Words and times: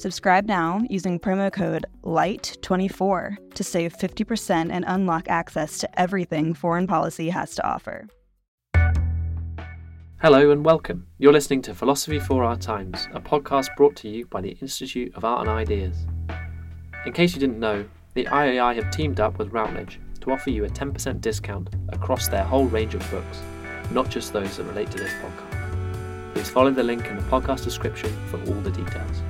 Subscribe 0.00 0.46
now 0.46 0.80
using 0.88 1.20
promo 1.20 1.52
code 1.52 1.84
LIGHT24 2.04 3.52
to 3.52 3.62
save 3.62 3.94
50% 3.94 4.70
and 4.72 4.82
unlock 4.88 5.28
access 5.28 5.76
to 5.76 6.00
everything 6.00 6.54
foreign 6.54 6.86
policy 6.86 7.28
has 7.28 7.54
to 7.56 7.66
offer. 7.68 8.08
Hello 10.22 10.52
and 10.52 10.64
welcome. 10.64 11.06
You're 11.18 11.34
listening 11.34 11.60
to 11.62 11.74
Philosophy 11.74 12.18
for 12.18 12.44
Our 12.44 12.56
Times, 12.56 13.08
a 13.12 13.20
podcast 13.20 13.76
brought 13.76 13.94
to 13.96 14.08
you 14.08 14.24
by 14.24 14.40
the 14.40 14.56
Institute 14.62 15.14
of 15.16 15.26
Art 15.26 15.46
and 15.46 15.50
Ideas. 15.50 16.06
In 17.04 17.12
case 17.12 17.34
you 17.34 17.40
didn't 17.40 17.60
know, 17.60 17.84
the 18.14 18.24
IAI 18.24 18.76
have 18.76 18.90
teamed 18.90 19.20
up 19.20 19.36
with 19.36 19.52
Routledge 19.52 20.00
to 20.22 20.32
offer 20.32 20.48
you 20.48 20.64
a 20.64 20.70
10% 20.70 21.20
discount 21.20 21.68
across 21.90 22.26
their 22.26 22.44
whole 22.44 22.64
range 22.64 22.94
of 22.94 23.10
books, 23.10 23.42
not 23.90 24.08
just 24.08 24.32
those 24.32 24.56
that 24.56 24.64
relate 24.64 24.90
to 24.92 24.96
this 24.96 25.12
podcast. 25.12 26.32
Please 26.32 26.48
follow 26.48 26.70
the 26.70 26.82
link 26.82 27.04
in 27.08 27.16
the 27.16 27.22
podcast 27.24 27.64
description 27.64 28.10
for 28.28 28.38
all 28.46 28.60
the 28.62 28.70
details. 28.70 29.22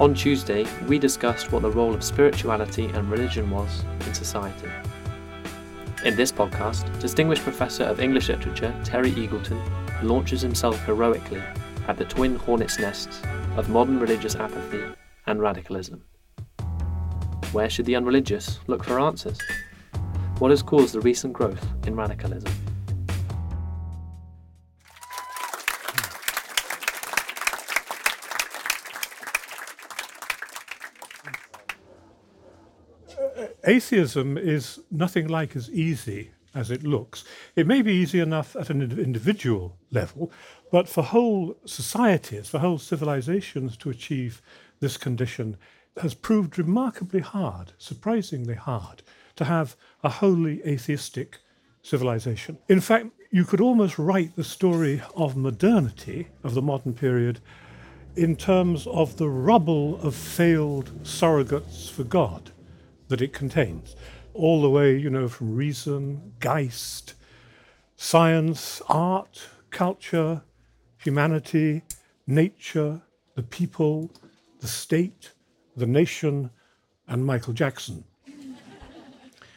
On 0.00 0.14
Tuesday, 0.14 0.64
we 0.86 0.96
discussed 0.96 1.50
what 1.50 1.62
the 1.62 1.70
role 1.72 1.92
of 1.92 2.04
spirituality 2.04 2.86
and 2.86 3.10
religion 3.10 3.50
was 3.50 3.82
in 4.06 4.14
society. 4.14 4.68
In 6.04 6.14
this 6.14 6.30
podcast, 6.30 7.00
distinguished 7.00 7.42
professor 7.42 7.82
of 7.82 7.98
English 7.98 8.28
literature 8.28 8.72
Terry 8.84 9.10
Eagleton 9.10 9.60
launches 10.04 10.40
himself 10.40 10.80
heroically 10.86 11.42
at 11.88 11.96
the 11.96 12.04
twin 12.04 12.36
hornet's 12.36 12.78
nests 12.78 13.20
of 13.56 13.70
modern 13.70 13.98
religious 13.98 14.36
apathy 14.36 14.84
and 15.26 15.40
radicalism. 15.40 16.04
Where 17.50 17.68
should 17.68 17.86
the 17.86 17.96
unreligious 17.96 18.60
look 18.68 18.84
for 18.84 19.00
answers? 19.00 19.40
What 20.38 20.52
has 20.52 20.62
caused 20.62 20.94
the 20.94 21.00
recent 21.00 21.32
growth 21.32 21.66
in 21.88 21.96
radicalism? 21.96 22.52
Atheism 33.68 34.38
is 34.38 34.80
nothing 34.90 35.28
like 35.28 35.54
as 35.54 35.70
easy 35.70 36.30
as 36.54 36.70
it 36.70 36.82
looks. 36.82 37.24
It 37.54 37.66
may 37.66 37.82
be 37.82 37.92
easy 37.92 38.18
enough 38.18 38.56
at 38.56 38.70
an 38.70 38.80
individual 38.80 39.76
level, 39.90 40.32
but 40.72 40.88
for 40.88 41.02
whole 41.02 41.56
societies, 41.66 42.48
for 42.48 42.58
whole 42.58 42.78
civilizations 42.78 43.76
to 43.78 43.90
achieve 43.90 44.40
this 44.80 44.96
condition 44.96 45.56
has 45.98 46.14
proved 46.14 46.58
remarkably 46.58 47.20
hard, 47.20 47.72
surprisingly 47.78 48.54
hard, 48.54 49.02
to 49.36 49.44
have 49.44 49.76
a 50.02 50.08
wholly 50.08 50.62
atheistic 50.66 51.38
civilization. 51.82 52.58
In 52.68 52.80
fact, 52.80 53.06
you 53.30 53.44
could 53.44 53.60
almost 53.60 53.98
write 53.98 54.34
the 54.34 54.44
story 54.44 55.02
of 55.14 55.36
modernity, 55.36 56.28
of 56.42 56.54
the 56.54 56.62
modern 56.62 56.94
period, 56.94 57.40
in 58.16 58.34
terms 58.34 58.86
of 58.86 59.16
the 59.16 59.28
rubble 59.28 60.00
of 60.00 60.14
failed 60.14 60.90
surrogates 61.02 61.90
for 61.90 62.04
God 62.04 62.50
that 63.08 63.20
it 63.20 63.32
contains, 63.32 63.96
all 64.34 64.62
the 64.62 64.70
way, 64.70 64.96
you 64.96 65.10
know, 65.10 65.28
from 65.28 65.54
reason, 65.54 66.32
Geist, 66.40 67.14
science, 67.96 68.80
art, 68.88 69.48
culture, 69.70 70.42
humanity, 70.98 71.82
nature, 72.26 73.00
the 73.34 73.42
people, 73.42 74.10
the 74.60 74.68
state, 74.68 75.32
the 75.76 75.86
nation, 75.86 76.50
and 77.06 77.24
Michael 77.24 77.52
Jackson. 77.52 78.04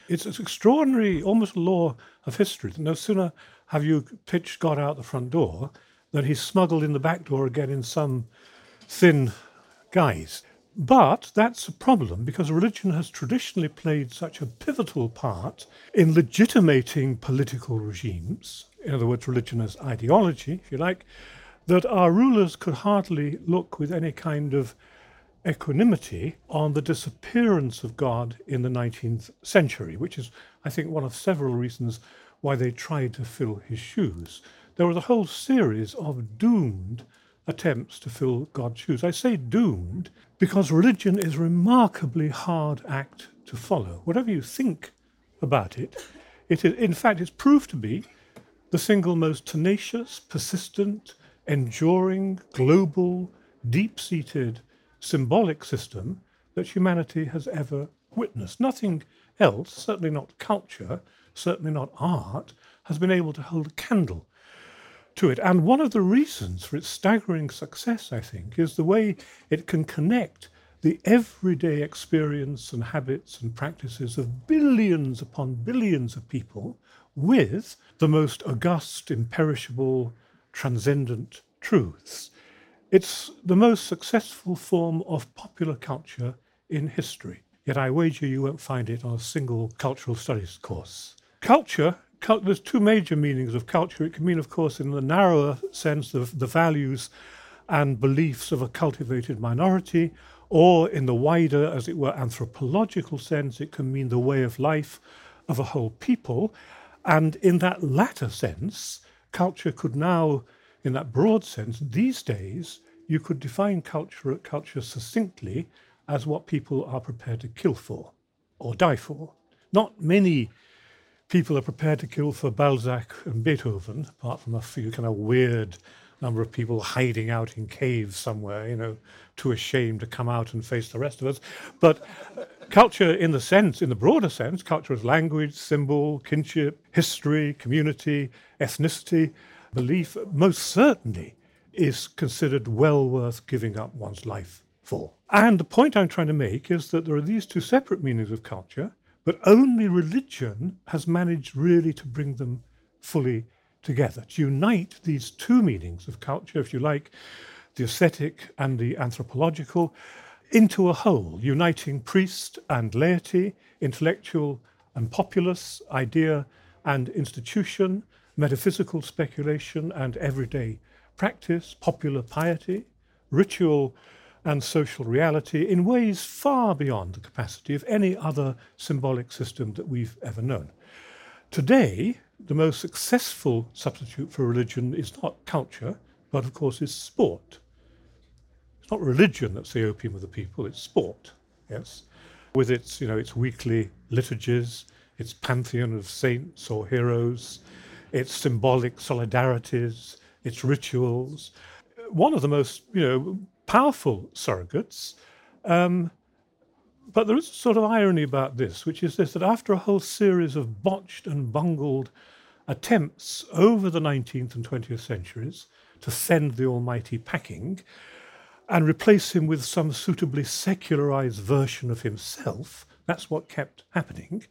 It's 0.08 0.26
an 0.26 0.34
extraordinary, 0.40 1.22
almost 1.22 1.56
law 1.56 1.96
of 2.26 2.36
history. 2.38 2.72
that 2.72 2.80
No 2.80 2.94
sooner 2.94 3.32
have 3.68 3.86
you 3.86 4.06
pitched 4.26 4.60
God 4.60 4.78
out 4.78 4.98
the 4.98 5.04
front 5.04 5.30
door 5.30 5.72
than 6.12 6.26
he's 6.26 6.42
smuggled 6.42 6.84
in 6.84 6.94
the 6.94 7.00
back 7.00 7.24
door 7.26 7.48
again 7.48 7.70
in 7.70 7.84
some 7.84 8.28
thin 8.82 9.32
guise. 9.92 10.44
But 10.78 11.32
that's 11.36 11.68
a 11.68 11.74
problem 11.74 12.24
because 12.24 12.50
religion 12.50 12.92
has 12.92 13.10
traditionally 13.10 13.68
played 13.68 14.14
such 14.14 14.42
a 14.42 14.46
pivotal 14.46 15.10
part 15.10 15.68
in 15.94 16.14
legitimating 16.14 17.18
political 17.18 17.78
regimes, 17.78 18.66
in 18.84 18.94
other 18.94 19.06
words, 19.06 19.28
religion 19.28 19.60
as 19.60 19.76
ideology, 19.82 20.62
if 20.64 20.72
you 20.72 20.78
like, 20.78 21.06
that 21.68 21.86
our 21.86 22.12
rulers 22.12 22.56
could 22.56 22.74
hardly 22.76 23.38
look 23.46 23.80
with 23.80 23.92
any 23.92 24.14
kind 24.14 24.54
of 24.54 24.74
equanimity 25.46 26.38
on 26.50 26.74
the 26.74 26.82
disappearance 26.82 27.84
of 27.84 27.98
God 27.98 28.38
in 28.48 28.62
the 28.62 28.70
19th 28.70 29.32
century, 29.44 29.98
which 29.98 30.18
is, 30.18 30.32
I 30.64 30.70
think, 30.70 30.90
one 30.90 31.04
of 31.04 31.14
several 31.14 31.54
reasons 31.54 32.00
why 32.40 32.56
they 32.56 32.72
tried 32.72 33.14
to 33.16 33.26
fill 33.26 33.56
his 33.56 33.80
shoes. 33.80 34.42
There 34.76 34.88
was 34.88 34.98
a 34.98 35.02
whole 35.02 35.26
series 35.26 35.94
of 35.96 36.38
doomed 36.38 37.04
attempts 37.46 38.00
to 38.00 38.10
fill 38.10 38.46
God's 38.54 38.80
shoes. 38.80 39.04
I 39.04 39.12
say 39.12 39.36
doomed 39.36 40.10
because 40.42 40.72
religion 40.72 41.20
is 41.20 41.36
a 41.36 41.40
remarkably 41.40 42.28
hard 42.28 42.82
act 42.88 43.28
to 43.46 43.56
follow. 43.56 44.02
Whatever 44.06 44.32
you 44.32 44.42
think 44.42 44.90
about 45.40 45.78
it, 45.78 46.04
it 46.50 46.66
is, 46.66 46.74
in 46.74 46.96
fact, 46.96 47.22
it's 47.22 47.30
proved 47.30 47.70
to 47.70 47.76
be 47.76 48.06
the 48.72 48.80
single 48.80 49.16
most 49.16 49.46
tenacious, 49.46 50.20
persistent, 50.20 51.14
enduring, 51.48 52.40
global, 52.54 53.32
deep 53.70 54.00
seated, 54.00 54.62
symbolic 55.00 55.64
system 55.64 56.22
that 56.56 56.70
humanity 56.70 57.26
has 57.26 57.48
ever 57.50 57.88
witnessed. 58.16 58.60
Nothing 58.60 59.04
else, 59.40 59.72
certainly 59.72 60.10
not 60.10 60.36
culture, 60.40 61.04
certainly 61.36 61.72
not 61.72 61.92
art, 62.00 62.54
has 62.86 62.98
been 62.98 63.12
able 63.12 63.34
to 63.34 63.44
hold 63.44 63.68
a 63.68 63.72
candle 63.72 64.26
to 65.16 65.30
it. 65.30 65.40
And 65.40 65.64
one 65.64 65.82
of 65.82 65.92
the 65.92 66.02
reasons 66.02 66.66
for 66.66 66.78
its 66.78 66.88
staggering 66.88 67.50
success, 67.50 68.12
I 68.12 68.20
think, 68.20 68.58
is 68.58 68.76
the 68.76 68.84
way 68.84 69.16
it 69.50 69.68
can 69.68 69.84
connect 69.84 70.50
the 70.82 71.00
everyday 71.06 71.82
experience 71.82 72.74
and 72.74 72.84
habits 72.84 73.42
and 73.42 73.56
practices 73.56 74.18
of 74.18 74.48
billions 74.48 75.22
upon 75.22 75.54
billions 75.54 76.16
of 76.16 76.28
people 76.28 76.80
with 77.16 77.76
the 78.00 78.08
most 78.08 78.42
august, 78.48 79.12
imperishable, 79.12 80.14
transcendent 80.52 81.42
truths. 81.60 82.32
It's 82.90 83.32
the 83.46 83.56
most 83.56 83.86
successful 83.86 84.56
form 84.56 85.04
of 85.08 85.34
popular 85.36 85.76
culture 85.76 86.36
in 86.70 86.88
history. 86.88 87.44
Yet 87.66 87.78
I 87.78 87.92
wager 87.92 88.26
you 88.26 88.42
won't 88.42 88.60
find 88.60 88.90
it 88.90 89.06
on 89.06 89.14
a 89.14 89.20
single 89.20 89.72
cultural 89.78 90.16
studies 90.16 90.58
course. 90.62 91.16
Culture 91.42 91.96
there's 92.44 92.60
two 92.60 92.80
major 92.80 93.16
meanings 93.16 93.56
of 93.56 93.66
culture. 93.66 94.04
It 94.04 94.14
can 94.14 94.26
mean, 94.26 94.40
of 94.40 94.50
course, 94.50 94.80
in 94.80 94.92
the 94.92 95.02
narrower 95.02 95.58
sense, 95.72 96.14
of 96.14 96.40
the 96.40 96.48
values 96.48 97.10
and 97.68 98.00
beliefs 98.00 98.52
of 98.52 98.62
a 98.62 98.68
cultivated 98.68 99.40
minority, 99.40 100.14
or 100.50 100.90
in 100.90 101.06
the 101.06 101.16
wider, 101.16 101.66
as 101.66 101.88
it 101.88 101.98
were, 101.98 102.14
anthropological 102.14 103.18
sense, 103.18 103.62
it 103.62 103.72
can 103.72 103.92
mean 103.92 104.10
the 104.10 104.20
way 104.20 104.44
of 104.44 104.60
life 104.60 105.00
of 105.48 105.60
a 105.60 105.64
whole 105.64 105.92
people. 105.92 106.54
And 107.06 107.38
in 107.38 107.60
that 107.60 107.84
latter 107.84 108.30
sense, 108.30 109.00
culture 109.32 109.72
could 109.72 109.96
now, 109.96 110.44
in 110.84 110.94
that 110.94 111.14
broad 111.14 111.44
sense, 111.46 111.80
these 111.80 112.22
days, 112.22 112.82
you 113.08 113.20
could 113.20 113.40
define 113.40 113.82
culture, 113.82 114.36
culture 114.36 114.82
succinctly 114.82 115.68
as 116.08 116.28
what 116.28 116.48
people 116.48 116.84
are 116.86 117.00
prepared 117.00 117.40
to 117.42 117.48
kill 117.48 117.74
for 117.74 118.12
or 118.60 118.76
die 118.76 118.98
for. 118.98 119.34
Not 119.72 120.02
many 120.02 120.50
people 121.32 121.58
are 121.58 121.62
prepared 121.62 121.98
to 121.98 122.08
kill 122.08 122.34
for 122.34 122.52
Balzac 122.52 123.16
and 123.24 123.42
Beethoven, 123.42 124.06
apart 124.20 124.42
from 124.42 124.54
a 124.54 124.62
few 124.62 124.92
kind 124.92 125.08
of 125.08 125.14
weird 125.14 125.78
number 126.20 126.42
of 126.42 126.52
people 126.52 126.82
hiding 126.82 127.30
out 127.30 127.58
in 127.58 127.68
caves 127.68 128.18
somewhere, 128.18 128.68
you 128.68 128.76
know, 128.76 128.98
too 129.38 129.54
ashamed 129.54 130.02
to 130.02 130.06
come 130.06 130.28
out 130.28 130.54
and 130.54 130.66
face 130.66 130.92
the 130.92 131.00
rest 131.00 131.22
of 131.22 131.28
us. 131.28 131.40
But 131.80 132.02
uh, 132.38 132.44
culture, 132.70 133.14
in 133.14 133.32
the 133.32 133.40
sense, 133.40 133.82
in 133.82 133.88
the 133.88 133.96
broader 133.96 134.28
sense, 134.28 134.62
culture 134.62 134.94
is 134.94 135.06
language, 135.06 135.54
symbol, 135.54 136.20
kinship, 136.20 136.86
history, 136.92 137.54
community, 137.54 138.30
ethnicity, 138.60 139.34
belief, 139.74 140.18
most 140.34 140.60
certainly 140.60 141.36
is 141.72 142.10
considered 142.10 142.68
well 142.68 143.10
worth 143.10 143.48
giving 143.48 143.80
up 143.80 143.96
one's 143.96 144.26
life 144.26 144.66
for. 144.84 145.14
And 145.30 145.58
the 145.58 145.64
point 145.64 145.96
I'm 145.96 146.10
trying 146.10 146.28
to 146.28 146.34
make 146.34 146.70
is 146.70 146.92
that 146.92 147.06
there 147.06 147.16
are 147.16 147.22
these 147.22 147.46
two 147.46 147.62
separate 147.62 148.04
meanings 148.04 148.32
of 148.32 148.44
culture, 148.44 148.92
but 149.24 149.40
only 149.46 149.88
religion 149.88 150.78
has 150.88 151.08
managed 151.08 151.56
really 151.56 151.94
to 151.94 152.08
bring 152.08 152.36
them 152.36 152.64
fully 153.02 153.46
together, 153.84 154.26
to 154.30 154.42
unite 154.42 155.00
these 155.04 155.32
two 155.32 155.62
meanings 155.62 156.08
of 156.08 156.20
culture, 156.20 156.60
if 156.60 156.74
you 156.74 156.80
like, 156.80 157.12
the 157.76 157.84
aesthetic 157.84 158.50
and 158.58 158.78
the 158.78 158.98
anthropological, 158.98 159.94
into 160.52 160.90
a 160.90 160.94
whole, 160.94 161.40
uniting 161.42 162.00
priest 162.00 162.60
and 162.70 162.94
laity, 162.94 163.56
intellectual 163.80 164.62
and 164.96 165.10
populace, 165.10 165.82
idea 165.92 166.46
and 166.86 167.10
institution, 167.10 168.04
metaphysical 168.38 169.02
speculation 169.02 169.92
and 169.94 170.18
everyday 170.18 170.80
practice, 171.16 171.76
popular 171.80 172.22
piety, 172.22 172.84
ritual 173.30 173.96
and 174.44 174.64
social 174.64 175.06
reality 175.06 175.68
in 175.68 175.86
ways 175.86 176.24
far 176.24 176.74
beyond 176.74 177.14
the 177.14 177.20
capacity 177.20 177.76
of 177.76 177.84
any 177.88 178.18
other 178.18 178.56
symbolic 178.78 179.32
system 179.32 179.74
that 179.74 179.88
we've 179.88 180.18
ever 180.24 180.42
known. 180.42 180.72
Today, 181.52 182.18
the 182.40 182.56
most 182.56 182.80
successful 182.80 183.70
substitute 183.74 184.32
for 184.32 184.48
religion 184.48 184.96
is 184.96 185.22
not 185.22 185.46
culture, 185.46 186.00
but 186.32 186.44
of 186.44 186.54
course 186.54 186.82
is 186.82 186.94
sport. 186.94 187.60
It's 188.82 188.92
not 188.92 189.02
religion 189.02 189.54
that's 189.54 189.74
the 189.74 189.86
opium 189.86 190.16
of 190.16 190.22
the 190.22 190.28
people, 190.28 190.66
it's 190.66 190.82
sport, 190.82 191.32
yes, 191.70 192.04
with 192.56 192.72
its, 192.72 193.00
you 193.00 193.08
know, 193.08 193.18
its 193.18 193.36
weekly 193.36 193.92
liturgies, 194.10 194.86
its 195.18 195.34
pantheon 195.34 195.94
of 195.94 196.08
saints 196.08 196.72
or 196.72 196.88
heroes, 196.88 197.60
its 198.12 198.34
symbolic 198.34 198.98
solidarities, 198.98 200.18
its 200.44 200.64
rituals. 200.64 201.52
One 202.10 202.34
of 202.34 202.42
the 202.42 202.48
most, 202.48 202.84
you 202.94 203.02
know, 203.02 203.40
powerful 203.72 204.30
surrogates. 204.34 205.14
Um, 205.64 206.12
but 207.14 207.26
there 207.26 207.38
is 207.38 207.50
a 207.50 207.54
sort 207.54 207.78
of 207.78 207.86
irony 207.86 208.24
about 208.24 208.58
this, 208.58 208.86
which 208.86 209.02
is 209.02 209.16
this 209.16 209.32
that 209.32 209.42
after 209.42 209.72
a 209.72 209.78
whole 209.78 210.02
series 210.02 210.58
of 210.58 210.84
botched 210.84 211.26
and 211.26 211.54
bungled 211.54 212.12
attempts 212.68 213.46
over 213.54 213.90
the 213.90 214.02
19th 214.02 214.56
and 214.56 214.68
20th 214.68 215.00
centuries 215.00 215.68
to 216.02 216.12
send 216.12 216.56
the 216.56 216.66
Almighty 216.66 217.18
packing 217.18 217.80
and 218.68 218.90
replace 218.90 219.34
him 219.34 219.48
with 219.48 219.64
some 219.64 219.94
suitably 219.94 220.44
secularized 220.44 221.40
version 221.40 221.90
of 221.90 222.02
himself, 222.02 222.86
that's 223.06 223.30
what 223.30 223.48
kept 223.48 223.86
happening. 223.92 224.44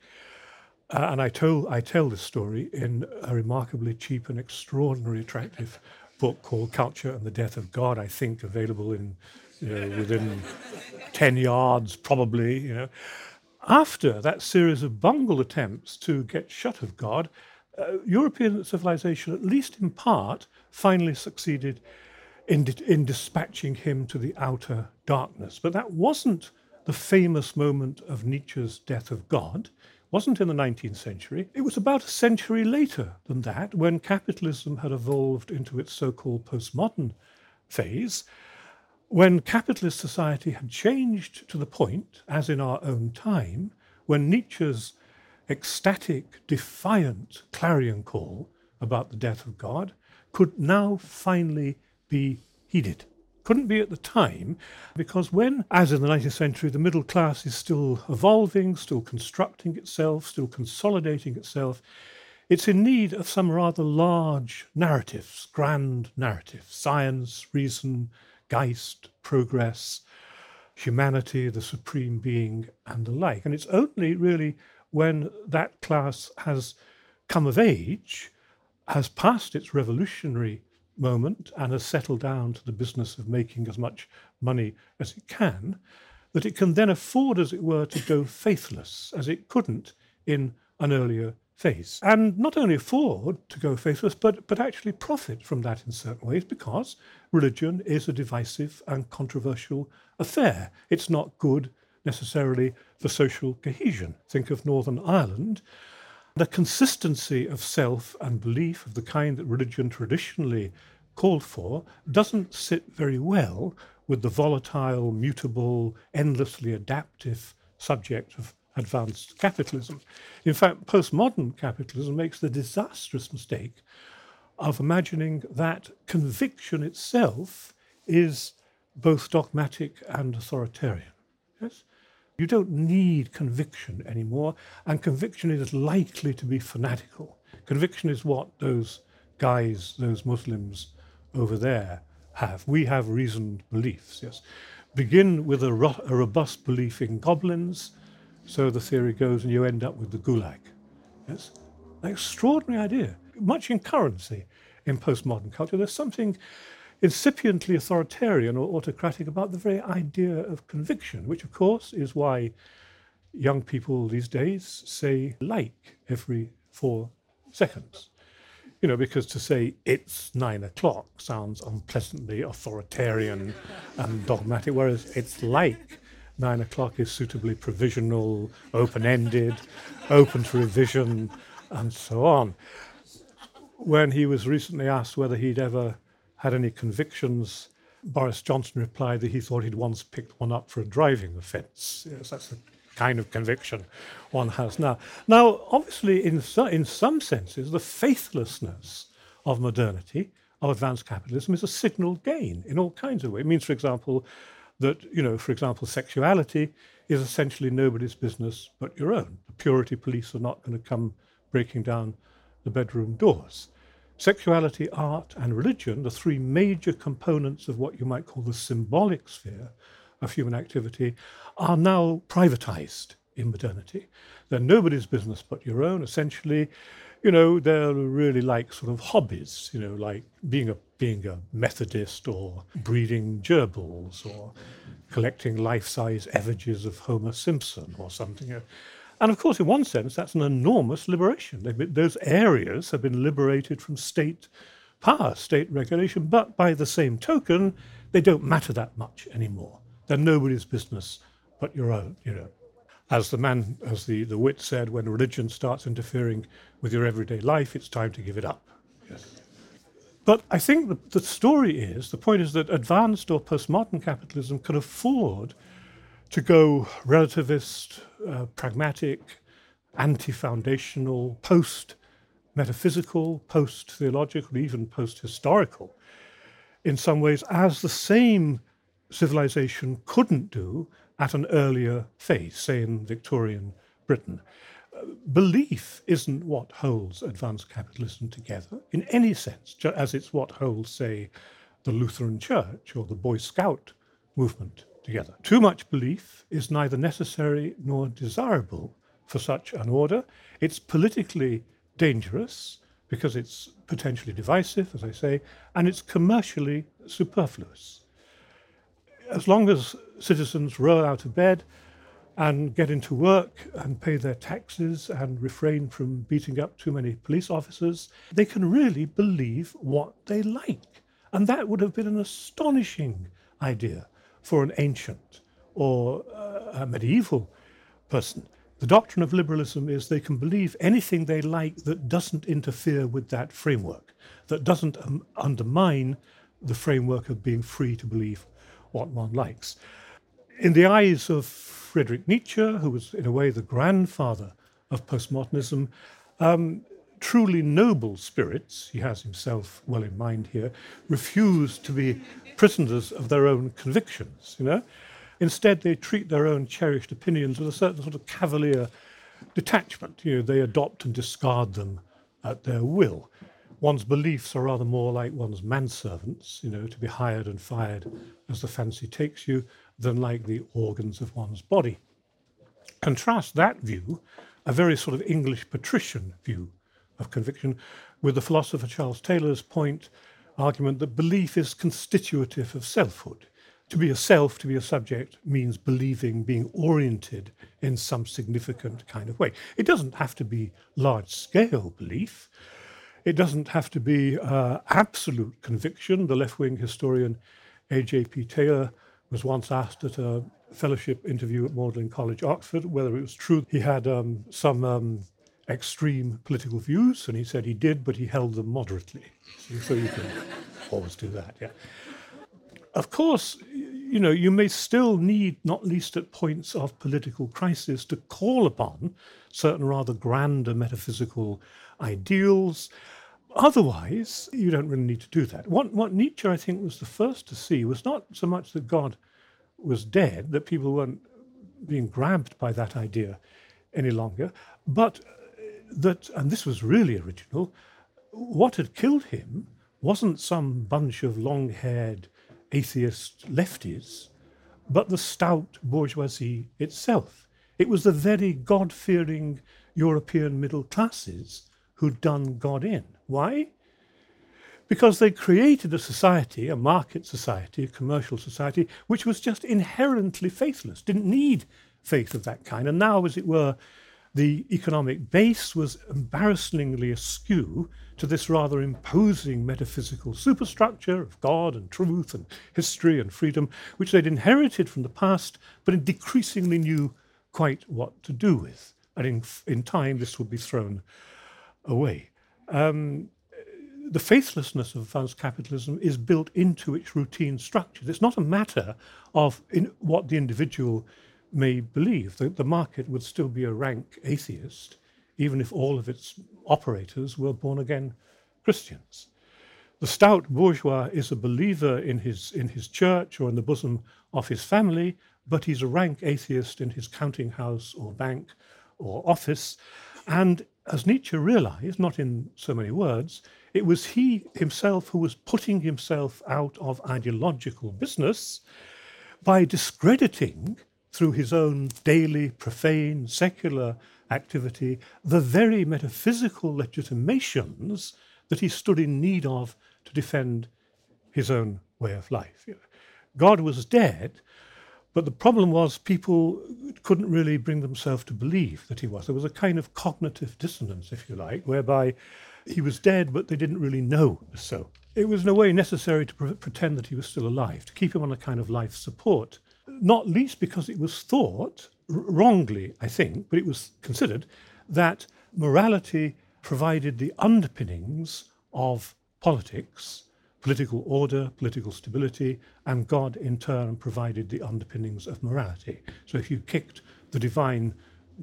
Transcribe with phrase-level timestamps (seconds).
[0.89, 5.79] Uh, and I told I tell this story in a remarkably cheap and extraordinarily attractive
[6.21, 7.99] book called Culture and the Death of God.
[7.99, 9.17] I think available in
[9.61, 10.43] you know, within
[11.13, 12.61] ten yards, probably.
[12.61, 12.89] You know,
[13.69, 17.29] after that series of bungled attempts to get shut of God,
[17.79, 21.81] uh, European civilization, at least in part, finally succeeded
[22.49, 25.59] in, in dispatching him to the outer darkness.
[25.59, 26.51] But that wasn't
[26.85, 29.71] the famous moment of Nietzsche's Death of God
[30.11, 31.49] wasn't in the 19th century.
[31.55, 36.11] It was about a century later than that when capitalism had evolved into its so
[36.11, 37.13] called postmodern
[37.69, 38.25] phase,
[39.09, 43.73] when capitalist society had changed to the point, as in our own time,
[44.07, 44.95] when Nietzsche's
[45.49, 48.49] ecstatic, defiant clarion call
[48.81, 49.93] about the death of God
[50.33, 51.79] could now finally
[52.09, 53.05] be heeded
[53.51, 54.57] couldn't be at the time
[54.95, 59.77] because when, as in the 19th century, the middle class is still evolving, still constructing
[59.77, 61.83] itself, still consolidating itself,
[62.49, 68.11] it's in need of some rather large narratives, grand narratives science, reason,
[68.49, 70.03] Geist, progress,
[70.77, 73.45] humanity, the supreme being, and the like.
[73.45, 74.59] And it's only really
[74.93, 76.75] when that class has
[77.27, 78.31] come of age,
[78.87, 80.63] has passed its revolutionary
[80.97, 84.09] moment and has settled down to the business of making as much
[84.41, 85.79] money as it can,
[86.33, 89.95] that it can then afford, as it were, to go faithless, as it couldn't
[90.27, 92.01] in an earlier phase.
[92.03, 96.27] And not only afford to go faithless, but, but actually profit from that in certain
[96.27, 96.97] ways, because
[97.33, 100.71] religion is a divisive and controversial affair.
[100.89, 101.71] It's not good
[102.05, 104.15] necessarily for social cohesion.
[104.29, 105.61] Think of Northern Ireland.
[106.41, 110.73] The consistency of self and belief of the kind that religion traditionally
[111.15, 113.77] called for doesn't sit very well
[114.09, 120.01] with the volatile, mutable, endlessly adaptive subject of advanced capitalism.
[120.47, 123.75] In fact, postmodern capitalism makes the disastrous mistake
[124.59, 127.75] of imagining that conviction itself
[128.07, 128.55] is
[128.97, 131.13] both dogmatic and authoritarian.
[131.61, 131.85] Yes?
[132.41, 134.55] You don't need conviction anymore,
[134.87, 137.37] and conviction is likely to be fanatical.
[137.67, 139.01] Conviction is what those
[139.37, 140.95] guys, those Muslims,
[141.35, 142.01] over there
[142.33, 142.67] have.
[142.67, 144.41] We have reasoned beliefs, yes.
[144.95, 147.91] Begin with a, ro- a robust belief in goblins,
[148.47, 150.61] so the theory goes, and you end up with the gulag.
[151.29, 151.51] Yes?
[152.03, 154.47] An extraordinary idea, much in currency
[154.87, 155.77] in postmodern culture.
[155.77, 156.39] There's something
[157.03, 162.53] incipiently authoritarian or autocratic about the very idea of conviction, which, of course, is why
[163.33, 167.09] young people these days say like every four
[167.53, 168.11] seconds
[168.81, 173.55] you know, because to say it's nine o'clock sounds unpleasantly authoritarian
[173.99, 175.99] and dogmatic, whereas it's like
[176.39, 179.55] nine o'clock is suitably provisional, open ended,
[180.09, 181.31] open to revision,
[181.71, 182.55] and so on.
[183.77, 185.97] When he was recently asked whether he'd ever
[186.41, 187.69] had any convictions,
[188.03, 192.07] Boris Johnson replied that he thought he'd once picked one up for a driving offence.
[192.11, 192.57] Yes, that's a
[192.97, 193.85] kind of conviction
[194.31, 194.97] one has now.
[195.29, 199.09] Now, obviously, in, so, in some senses, the faithlessness
[199.45, 200.31] of modernity
[200.63, 203.43] of advanced capitalism is a signal gain in all kinds of ways.
[203.43, 204.25] It means, for example,
[204.79, 206.73] that, you know, for example, sexuality
[207.09, 209.37] is essentially nobody's business but your own.
[209.47, 211.13] The purity police are not going to come
[211.53, 212.15] breaking down
[212.65, 213.69] the bedroom doors.
[214.21, 219.27] Sexuality, art, and religion, the three major components of what you might call the symbolic
[219.31, 219.71] sphere
[220.21, 221.15] of human activity,
[221.57, 224.09] are now privatized in modernity.
[224.51, 226.03] They're nobody's business but your own.
[226.03, 226.69] Essentially,
[227.23, 231.39] you know, they're really like sort of hobbies, you know, like being a being a
[231.55, 234.53] Methodist or breeding gerbils or
[235.11, 238.61] collecting life-size effigies of Homer Simpson or something.
[239.21, 241.61] And of course, in one sense, that's an enormous liberation.
[241.61, 244.49] Been, those areas have been liberated from state
[245.01, 247.75] power, state regulation, but by the same token,
[248.13, 249.79] they don't matter that much anymore.
[250.07, 251.21] They're nobody's business
[251.61, 252.49] but your own, you know.
[253.11, 256.47] As the man, as the, the wit said, when religion starts interfering
[256.81, 258.69] with your everyday life, it's time to give it up.
[259.11, 259.43] Yes.
[260.25, 264.61] But I think the, the story is the point is that advanced or postmodern capitalism
[264.61, 265.55] can afford
[266.31, 269.21] to go relativist, uh, pragmatic,
[269.97, 271.97] anti foundational, post
[272.55, 275.97] metaphysical, post theological, even post historical
[276.85, 278.61] in some ways, as the same
[279.11, 283.73] civilization couldn't do at an earlier phase, say in Victorian
[284.07, 284.41] Britain.
[285.33, 291.31] belief isn't what holds advanced capitalism together in any sense, as it's what holds, say,
[291.85, 293.93] the Lutheran Church or the Boy Scout
[294.37, 295.35] movement together.
[295.43, 300.25] Too much belief is neither necessary nor desirable for such an order.
[300.61, 301.65] It's politically
[301.97, 305.41] dangerous because it's potentially divisive, as I say,
[305.75, 308.03] and it's commercially superfluous
[309.31, 311.63] as long as citizens roll out of bed
[312.37, 317.15] and get into work and pay their taxes and refrain from beating up too many
[317.15, 321.03] police officers, they can really believe what they like.
[321.33, 323.29] And that would have been an astonishing
[323.63, 324.07] idea
[324.43, 325.41] for an ancient
[325.75, 327.51] or uh, a medieval
[328.09, 328.47] person.
[328.81, 333.29] The doctrine of liberalism is they can believe anything they like that doesn't interfere with
[333.29, 334.15] that framework,
[334.49, 336.17] that doesn't um, undermine
[336.63, 338.47] the framework of being free to believe
[338.93, 339.77] what one likes.
[340.59, 344.53] In the eyes of Friedrich Nietzsche, who was in a way the grandfather
[344.91, 345.89] of postmodernism,
[346.39, 346.83] um,
[347.21, 350.73] truly noble spirits, he has himself well in mind here,
[351.09, 352.21] refuse to be
[352.57, 354.83] prisoners of their own convictions, you know.
[355.39, 358.89] Instead, they treat their own cherished opinions with a certain sort of cavalier
[359.55, 360.21] detachment.
[360.25, 362.01] You know, they adopt and discard them
[362.45, 363.31] at their will
[363.81, 368.11] one's beliefs are rather more like one's manservants, you know, to be hired and fired
[368.49, 369.65] as the fancy takes you,
[369.99, 371.99] than like the organs of one's body.
[373.01, 374.21] Contrast that view,
[374.67, 376.71] a very sort of English patrician view
[377.21, 377.77] of conviction,
[378.23, 380.09] with the philosopher Charles Taylor's point,
[380.59, 383.47] argument that belief is constitutive of selfhood.
[383.91, 389.07] To be a self, to be a subject, means believing, being oriented in some significant
[389.09, 389.53] kind of way.
[389.77, 392.49] It doesn't have to be large scale belief.
[393.25, 396.27] It doesn't have to be uh, absolute conviction.
[396.27, 397.37] The left wing historian
[397.91, 398.45] A.J.P.
[398.45, 398.93] Taylor
[399.31, 403.67] was once asked at a fellowship interview at Magdalen College, Oxford, whether it was true
[403.69, 405.21] he had um, some um,
[405.71, 409.23] extreme political views, and he said he did, but he held them moderately.
[409.83, 410.27] So you can
[410.91, 411.71] always do that, yeah.
[412.95, 418.05] Of course, you know, you may still need, not least at points of political crisis,
[418.07, 419.15] to call upon
[419.53, 421.61] certain rather grander metaphysical
[422.01, 422.91] ideals.
[423.55, 425.69] Otherwise, you don't really need to do that.
[425.69, 428.89] What, what Nietzsche, I think, was the first to see was not so much that
[428.89, 429.17] God
[429.79, 431.21] was dead, that people weren't
[431.87, 433.39] being grabbed by that idea
[433.95, 434.53] any longer,
[434.87, 435.21] but
[435.91, 437.73] that, and this was really original,
[438.33, 439.67] what had killed him
[440.01, 442.29] wasn't some bunch of long haired
[442.73, 444.29] atheist lefties,
[444.89, 447.49] but the stout bourgeoisie itself.
[447.79, 449.61] It was the very God fearing
[449.95, 453.05] European middle classes who'd done God in.
[453.27, 453.69] Why?
[454.89, 460.49] Because they created a society, a market society, a commercial society, which was just inherently
[460.49, 461.65] faithless, didn't need
[462.03, 462.89] faith of that kind.
[462.89, 463.77] And now, as it were,
[464.35, 471.91] the economic base was embarrassingly askew to this rather imposing metaphysical superstructure of God and
[471.91, 477.15] truth and history and freedom, which they'd inherited from the past, but decreasingly knew
[477.53, 478.95] quite what to do with.
[479.17, 481.03] And in, in time, this would be thrown
[481.85, 482.31] away.
[482.69, 483.31] Um,
[484.11, 488.09] the faithlessness of advanced capitalism is built into its routine structures.
[488.09, 488.95] It's not a matter
[489.35, 489.63] of
[489.99, 491.07] what the individual
[491.53, 492.37] may believe.
[492.37, 494.97] that the market would still be a rank atheist,
[495.39, 498.15] even if all of its operators were born again
[498.65, 499.29] Christians.
[500.01, 504.03] The stout bourgeois is a believer in his, in his church or in the bosom
[504.33, 508.49] of his family, but he's a rank atheist in his counting house or bank
[508.99, 509.77] or office.
[510.27, 513.43] And as Nietzsche realized, not in so many words,
[513.75, 518.61] it was he himself who was putting himself out of ideological business
[519.43, 520.79] by discrediting
[521.13, 523.97] through his own daily, profane, secular
[524.31, 528.15] activity the very metaphysical legitimations
[528.49, 530.69] that he stood in need of to defend
[531.33, 532.67] his own way of life.
[533.37, 534.41] God was dead,
[535.13, 536.63] but the problem was people
[537.03, 539.27] couldn't really bring themselves to believe that he was.
[539.27, 542.15] There was a kind of cognitive dissonance, if you like, whereby
[542.67, 544.91] he was dead, but they didn't really know so.
[545.15, 547.93] It was in a way necessary to pre- pretend that he was still alive, to
[547.93, 549.59] keep him on a kind of life support,
[550.01, 554.47] not least because it was thought, wrongly, I think, but it was considered,
[554.89, 560.25] that morality provided the underpinnings of politics,
[560.61, 566.03] political order, political stability, and God in turn provided the underpinnings of morality.
[566.27, 567.95] So if you kicked the divine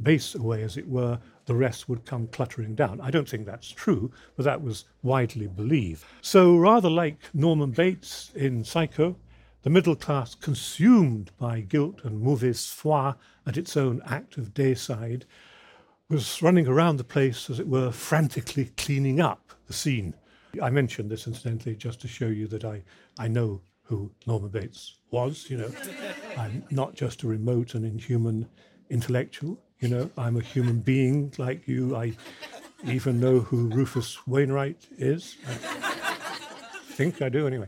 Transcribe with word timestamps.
base 0.03 0.35
away, 0.35 0.63
as 0.63 0.77
it 0.77 0.87
were, 0.87 1.19
the 1.45 1.55
rest 1.55 1.89
would 1.89 2.05
come 2.05 2.27
cluttering 2.27 2.75
down. 2.75 3.01
I 3.01 3.09
don't 3.09 3.27
think 3.27 3.45
that's 3.45 3.69
true, 3.69 4.11
but 4.35 4.45
that 4.45 4.61
was 4.61 4.85
widely 5.01 5.47
believed. 5.47 6.03
So, 6.21 6.57
rather 6.57 6.89
like 6.89 7.17
Norman 7.33 7.71
Bates 7.71 8.31
in 8.35 8.63
Psycho, 8.63 9.15
the 9.67 9.74
middle 9.74 9.97
class, 9.97 10.33
consumed 10.33 11.29
by 11.38 11.59
guilt 11.59 12.00
and 12.05 12.21
mauvaise 12.21 12.67
foi 12.67 13.13
at 13.45 13.57
its 13.57 13.75
own 13.75 14.01
act 14.05 14.38
of 14.38 14.53
deicide, 14.53 15.24
was 16.09 16.41
running 16.41 16.65
around 16.65 16.95
the 16.95 17.03
place, 17.03 17.50
as 17.50 17.59
it 17.59 17.67
were, 17.67 17.91
frantically 17.91 18.71
cleaning 18.77 19.19
up 19.19 19.51
the 19.65 19.74
scene. 19.74 20.13
I 20.63 20.69
mentioned 20.69 21.12
this 21.12 21.27
incidentally 21.27 21.75
just 21.75 22.00
to 22.00 22.07
show 22.07 22.27
you 22.27 22.47
that 22.47 22.63
I, 22.63 22.81
I 23.19 23.27
know 23.27 23.59
who 23.83 24.09
Norman 24.25 24.51
Bates 24.51 25.00
was, 25.12 25.50
you 25.50 25.57
know. 25.57 25.69
I'm 26.38 26.63
not 26.71 26.95
just 26.95 27.24
a 27.24 27.27
remote 27.27 27.75
and 27.75 27.83
inhuman 27.83 28.47
intellectual. 28.89 29.59
You 29.81 29.89
know, 29.89 30.09
I'm 30.17 30.38
a 30.38 30.41
human 30.41 30.79
being 30.79 31.33
like 31.38 31.67
you. 31.67 31.93
I 31.93 32.13
even 32.86 33.19
know 33.19 33.41
who 33.41 33.67
Rufus 33.67 34.25
Wainwright 34.25 34.88
is. 34.97 35.36
I 35.45 36.93
think 36.93 37.21
I 37.21 37.27
do 37.27 37.47
anyway. 37.47 37.67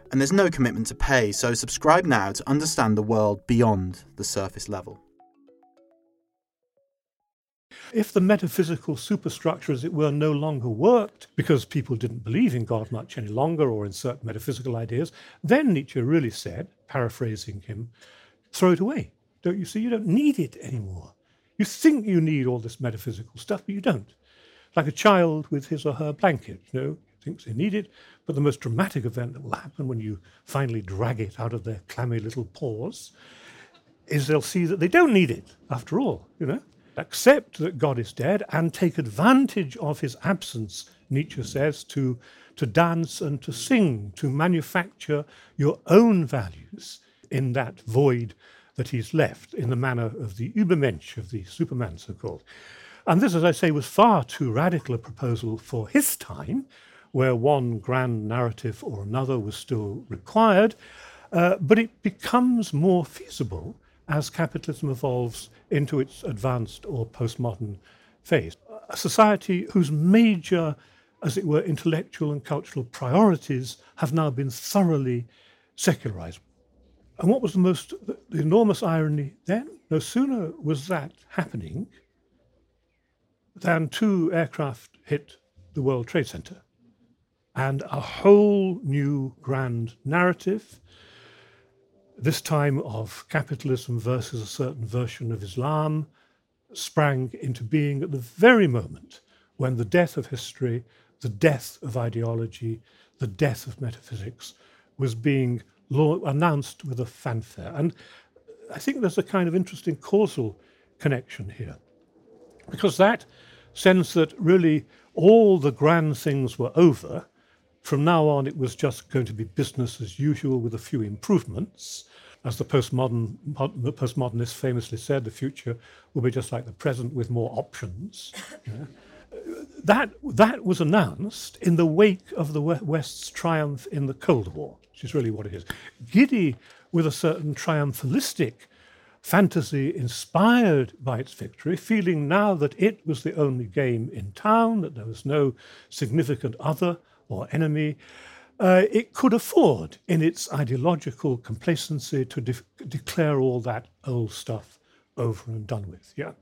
and 0.11 0.19
there's 0.19 0.31
no 0.31 0.49
commitment 0.49 0.87
to 0.87 0.95
pay, 0.95 1.31
so 1.31 1.53
subscribe 1.53 2.05
now 2.05 2.31
to 2.31 2.49
understand 2.49 2.97
the 2.97 3.03
world 3.03 3.45
beyond 3.47 4.03
the 4.17 4.23
surface 4.23 4.67
level. 4.67 4.99
If 7.93 8.13
the 8.13 8.21
metaphysical 8.21 8.95
superstructure, 8.95 9.71
as 9.71 9.83
it 9.83 9.93
were, 9.93 10.11
no 10.11 10.31
longer 10.31 10.69
worked 10.69 11.27
because 11.35 11.65
people 11.65 11.95
didn't 11.95 12.23
believe 12.23 12.55
in 12.55 12.65
God 12.65 12.91
much 12.91 13.17
any 13.17 13.27
longer 13.27 13.69
or 13.69 13.85
in 13.85 13.91
certain 13.91 14.25
metaphysical 14.25 14.75
ideas, 14.75 15.11
then 15.43 15.73
Nietzsche 15.73 16.01
really 16.01 16.29
said, 16.29 16.67
paraphrasing 16.87 17.61
him, 17.61 17.89
throw 18.51 18.71
it 18.71 18.79
away. 18.79 19.11
Don't 19.41 19.57
you 19.57 19.65
see? 19.65 19.81
You 19.81 19.89
don't 19.89 20.07
need 20.07 20.39
it 20.39 20.57
anymore. 20.61 21.13
You 21.57 21.65
think 21.65 22.05
you 22.05 22.21
need 22.21 22.47
all 22.47 22.59
this 22.59 22.79
metaphysical 22.79 23.37
stuff, 23.37 23.63
but 23.65 23.75
you 23.75 23.81
don't. 23.81 24.13
Like 24.75 24.87
a 24.87 24.91
child 24.91 25.47
with 25.49 25.67
his 25.67 25.85
or 25.85 25.93
her 25.93 26.13
blanket, 26.13 26.61
you 26.71 26.81
know, 26.81 26.97
thinks 27.21 27.45
they 27.45 27.53
need 27.53 27.73
it, 27.73 27.91
but 28.25 28.35
the 28.35 28.41
most 28.41 28.59
dramatic 28.59 29.05
event 29.05 29.33
that 29.33 29.43
will 29.43 29.51
happen 29.51 29.87
when 29.87 29.99
you 29.99 30.19
finally 30.45 30.81
drag 30.81 31.19
it 31.19 31.39
out 31.39 31.53
of 31.53 31.63
their 31.63 31.81
clammy 31.87 32.19
little 32.19 32.45
paws 32.45 33.11
is 34.07 34.27
they'll 34.27 34.41
see 34.41 34.65
that 34.65 34.79
they 34.79 34.87
don't 34.87 35.13
need 35.13 35.31
it 35.31 35.55
after 35.69 35.99
all, 35.99 36.27
you 36.39 36.45
know 36.45 36.61
accept 36.97 37.57
that 37.59 37.77
God 37.77 37.99
is 37.99 38.13
dead 38.13 38.43
and 38.49 38.73
take 38.73 38.97
advantage 38.97 39.77
of 39.77 39.99
his 39.99 40.17
absence, 40.23 40.89
Nietzsche 41.09 41.43
says, 41.43 41.83
to, 41.85 42.19
to 42.55 42.65
dance 42.65 43.21
and 43.21 43.41
to 43.41 43.51
sing, 43.51 44.13
to 44.15 44.29
manufacture 44.29 45.25
your 45.57 45.79
own 45.87 46.25
values 46.25 46.99
in 47.29 47.53
that 47.53 47.79
void 47.81 48.33
that 48.75 48.89
he's 48.89 49.13
left 49.13 49.53
in 49.53 49.69
the 49.69 49.75
manner 49.75 50.05
of 50.05 50.37
the 50.37 50.51
Übermensch, 50.53 51.17
of 51.17 51.31
the 51.31 51.43
Superman, 51.43 51.97
so 51.97 52.13
called. 52.13 52.43
And 53.07 53.19
this, 53.19 53.35
as 53.35 53.43
I 53.43 53.51
say, 53.51 53.71
was 53.71 53.85
far 53.85 54.23
too 54.23 54.51
radical 54.51 54.95
a 54.95 54.97
proposal 54.97 55.57
for 55.57 55.89
his 55.89 56.15
time, 56.15 56.65
where 57.11 57.35
one 57.35 57.79
grand 57.79 58.27
narrative 58.27 58.83
or 58.83 59.03
another 59.03 59.37
was 59.37 59.55
still 59.55 60.05
required, 60.09 60.75
uh, 61.31 61.57
but 61.59 61.79
it 61.79 62.01
becomes 62.03 62.73
more 62.73 63.05
feasible 63.05 63.75
as 64.07 64.29
capitalism 64.29 64.89
evolves 64.89 65.49
into 65.69 65.99
its 65.99 66.23
advanced 66.23 66.85
or 66.85 67.05
postmodern 67.05 67.77
phase. 68.23 68.57
A 68.89 68.97
society 68.97 69.67
whose 69.71 69.91
major, 69.91 70.75
as 71.23 71.37
it 71.37 71.45
were, 71.45 71.61
intellectual 71.61 72.31
and 72.31 72.43
cultural 72.43 72.85
priorities 72.85 73.77
have 73.95 74.13
now 74.13 74.29
been 74.29 74.49
thoroughly 74.49 75.27
secularized. 75.75 76.39
And 77.19 77.29
what 77.29 77.41
was 77.41 77.53
the 77.53 77.59
most, 77.59 77.93
the 78.05 78.41
enormous 78.41 78.83
irony 78.83 79.33
then? 79.45 79.69
No 79.89 79.99
sooner 79.99 80.51
was 80.61 80.87
that 80.87 81.11
happening 81.29 81.87
than 83.55 83.89
two 83.89 84.33
aircraft 84.33 84.97
hit 85.05 85.37
the 85.73 85.81
World 85.81 86.07
Trade 86.07 86.27
Center. 86.27 86.61
And 87.55 87.81
a 87.83 87.99
whole 87.99 88.79
new 88.83 89.35
grand 89.41 89.95
narrative 90.05 90.79
this 92.17 92.39
time 92.39 92.79
of 92.81 93.25
capitalism 93.29 93.99
versus 93.99 94.41
a 94.41 94.45
certain 94.45 94.85
version 94.85 95.31
of 95.31 95.41
Islam 95.41 96.07
sprang 96.71 97.31
into 97.41 97.63
being 97.63 98.03
at 98.03 98.11
the 98.11 98.19
very 98.19 98.67
moment 98.67 99.21
when 99.57 99.75
the 99.75 99.85
death 99.85 100.17
of 100.17 100.27
history, 100.27 100.83
the 101.21 101.29
death 101.29 101.79
of 101.81 101.97
ideology, 101.97 102.81
the 103.17 103.27
death 103.27 103.65
of 103.65 103.81
metaphysics 103.81 104.53
was 104.97 105.15
being 105.15 105.63
law- 105.89 106.23
announced 106.25 106.85
with 106.85 106.99
a 106.99 107.05
fanfare. 107.05 107.73
And 107.75 107.93
I 108.73 108.79
think 108.79 109.01
there's 109.01 109.17
a 109.17 109.23
kind 109.23 109.47
of 109.47 109.55
interesting 109.55 109.95
causal 109.95 110.59
connection 110.99 111.49
here, 111.49 111.77
because 112.69 112.97
that 112.97 113.25
sense 113.73 114.13
that 114.13 114.39
really 114.39 114.85
all 115.15 115.57
the 115.57 115.71
grand 115.71 116.17
things 116.17 116.59
were 116.59 116.71
over. 116.75 117.25
From 117.81 118.03
now 118.03 118.27
on, 118.27 118.47
it 118.47 118.57
was 118.57 118.75
just 118.75 119.09
going 119.09 119.25
to 119.25 119.33
be 119.33 119.43
business 119.43 119.99
as 120.01 120.19
usual 120.19 120.59
with 120.59 120.73
a 120.73 120.79
few 120.79 121.01
improvements 121.01 122.05
as 122.43 122.57
the 122.57 122.65
postmodern 122.65 123.37
the 123.75 123.93
postmodernists 123.93 124.53
famously 124.53 124.97
said, 124.97 125.23
the 125.23 125.31
future 125.31 125.77
will 126.13 126.21
be 126.21 126.31
just 126.31 126.51
like 126.51 126.65
the 126.65 126.71
present 126.71 127.13
with 127.13 127.29
more 127.29 127.51
options. 127.55 128.33
Know? 128.67 128.87
That 129.83 130.11
that 130.23 130.65
was 130.65 130.81
announced 130.81 131.57
in 131.61 131.77
the 131.77 131.85
wake 131.85 132.31
of 132.35 132.53
the 132.53 132.61
West's 132.61 133.29
triumph 133.29 133.87
in 133.87 134.05
the 134.05 134.13
Cold 134.13 134.53
War, 134.53 134.77
which 134.91 135.05
is 135.05 135.15
really 135.15 135.31
what 135.31 135.45
it 135.45 135.53
is. 135.53 135.65
Giddy 136.11 136.57
with 136.91 137.07
a 137.07 137.11
certain 137.11 137.55
triumphalistic 137.55 138.53
fantasy 139.21 139.95
inspired 139.95 140.93
by 141.01 141.19
its 141.19 141.33
victory, 141.33 141.75
feeling 141.75 142.27
now 142.27 142.53
that 142.55 142.75
it 142.77 143.05
was 143.05 143.23
the 143.23 143.35
only 143.35 143.65
game 143.65 144.09
in 144.11 144.31
town, 144.33 144.81
that 144.81 144.95
there 144.95 145.05
was 145.05 145.25
no 145.25 145.53
significant 145.89 146.55
other 146.59 146.97
or 147.29 147.47
enemy, 147.51 147.97
uh, 148.59 148.83
it 148.91 149.13
could 149.13 149.33
afford, 149.33 149.97
in 150.07 150.21
its 150.21 150.51
ideological 150.53 151.37
complacency, 151.37 152.25
to 152.25 152.41
de- 152.41 152.85
declare 152.87 153.39
all 153.39 153.59
that 153.59 153.87
old 154.05 154.31
stuff 154.31 154.79
over 155.17 155.51
and 155.51 155.65
done 155.65 155.89
with. 155.89 156.13
Yeah. 156.15 156.33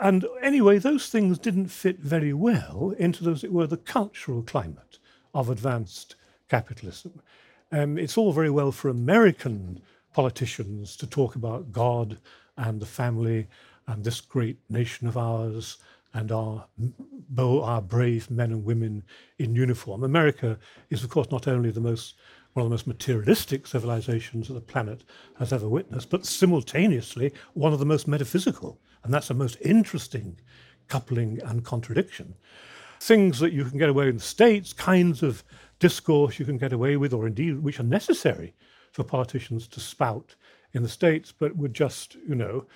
and 0.00 0.26
anyway, 0.42 0.78
those 0.78 1.08
things 1.08 1.38
didn't 1.38 1.68
fit 1.68 1.98
very 1.98 2.32
well 2.32 2.94
into, 2.98 3.28
as 3.30 3.42
it 3.42 3.52
were, 3.52 3.66
the 3.66 3.76
cultural 3.76 4.42
climate 4.42 4.98
of 5.34 5.48
advanced 5.48 6.16
capitalism. 6.48 7.20
Um, 7.70 7.96
it's 7.98 8.18
all 8.18 8.32
very 8.32 8.50
well 8.50 8.70
for 8.70 8.88
American 8.88 9.80
politicians 10.12 10.96
to 10.96 11.06
talk 11.06 11.34
about 11.36 11.72
God 11.72 12.18
and 12.56 12.80
the 12.80 12.86
family 12.86 13.48
and 13.86 14.04
this 14.04 14.20
great 14.20 14.58
nation 14.68 15.06
of 15.06 15.16
ours 15.16 15.78
and 16.14 16.30
our, 16.30 16.66
our 17.38 17.82
brave 17.82 18.30
men 18.30 18.52
and 18.52 18.64
women 18.64 19.02
in 19.38 19.54
uniform. 19.54 20.04
America 20.04 20.58
is, 20.90 21.02
of 21.02 21.10
course, 21.10 21.30
not 21.30 21.48
only 21.48 21.70
the 21.70 21.80
most 21.80 22.14
one 22.52 22.64
of 22.64 22.68
the 22.68 22.74
most 22.74 22.86
materialistic 22.86 23.66
civilizations 23.66 24.48
that 24.48 24.54
the 24.54 24.60
planet 24.60 25.04
has 25.38 25.54
ever 25.54 25.66
witnessed, 25.66 26.10
but 26.10 26.26
simultaneously 26.26 27.32
one 27.54 27.72
of 27.72 27.78
the 27.78 27.86
most 27.86 28.06
metaphysical. 28.06 28.78
And 29.02 29.14
that's 29.14 29.28
the 29.28 29.34
most 29.34 29.56
interesting 29.62 30.38
coupling 30.88 31.40
and 31.46 31.64
contradiction. 31.64 32.34
Things 33.00 33.38
that 33.38 33.54
you 33.54 33.64
can 33.64 33.78
get 33.78 33.88
away 33.88 34.08
in 34.08 34.16
the 34.16 34.22
States, 34.22 34.74
kinds 34.74 35.22
of 35.22 35.42
discourse 35.78 36.38
you 36.38 36.44
can 36.44 36.58
get 36.58 36.74
away 36.74 36.98
with, 36.98 37.14
or 37.14 37.26
indeed 37.26 37.58
which 37.60 37.80
are 37.80 37.84
necessary 37.84 38.54
for 38.92 39.04
politicians 39.04 39.66
to 39.68 39.80
spout 39.80 40.34
in 40.72 40.82
the 40.82 40.88
States, 40.88 41.32
but 41.36 41.56
would 41.56 41.74
just, 41.74 42.14
you 42.28 42.34
know, 42.34 42.66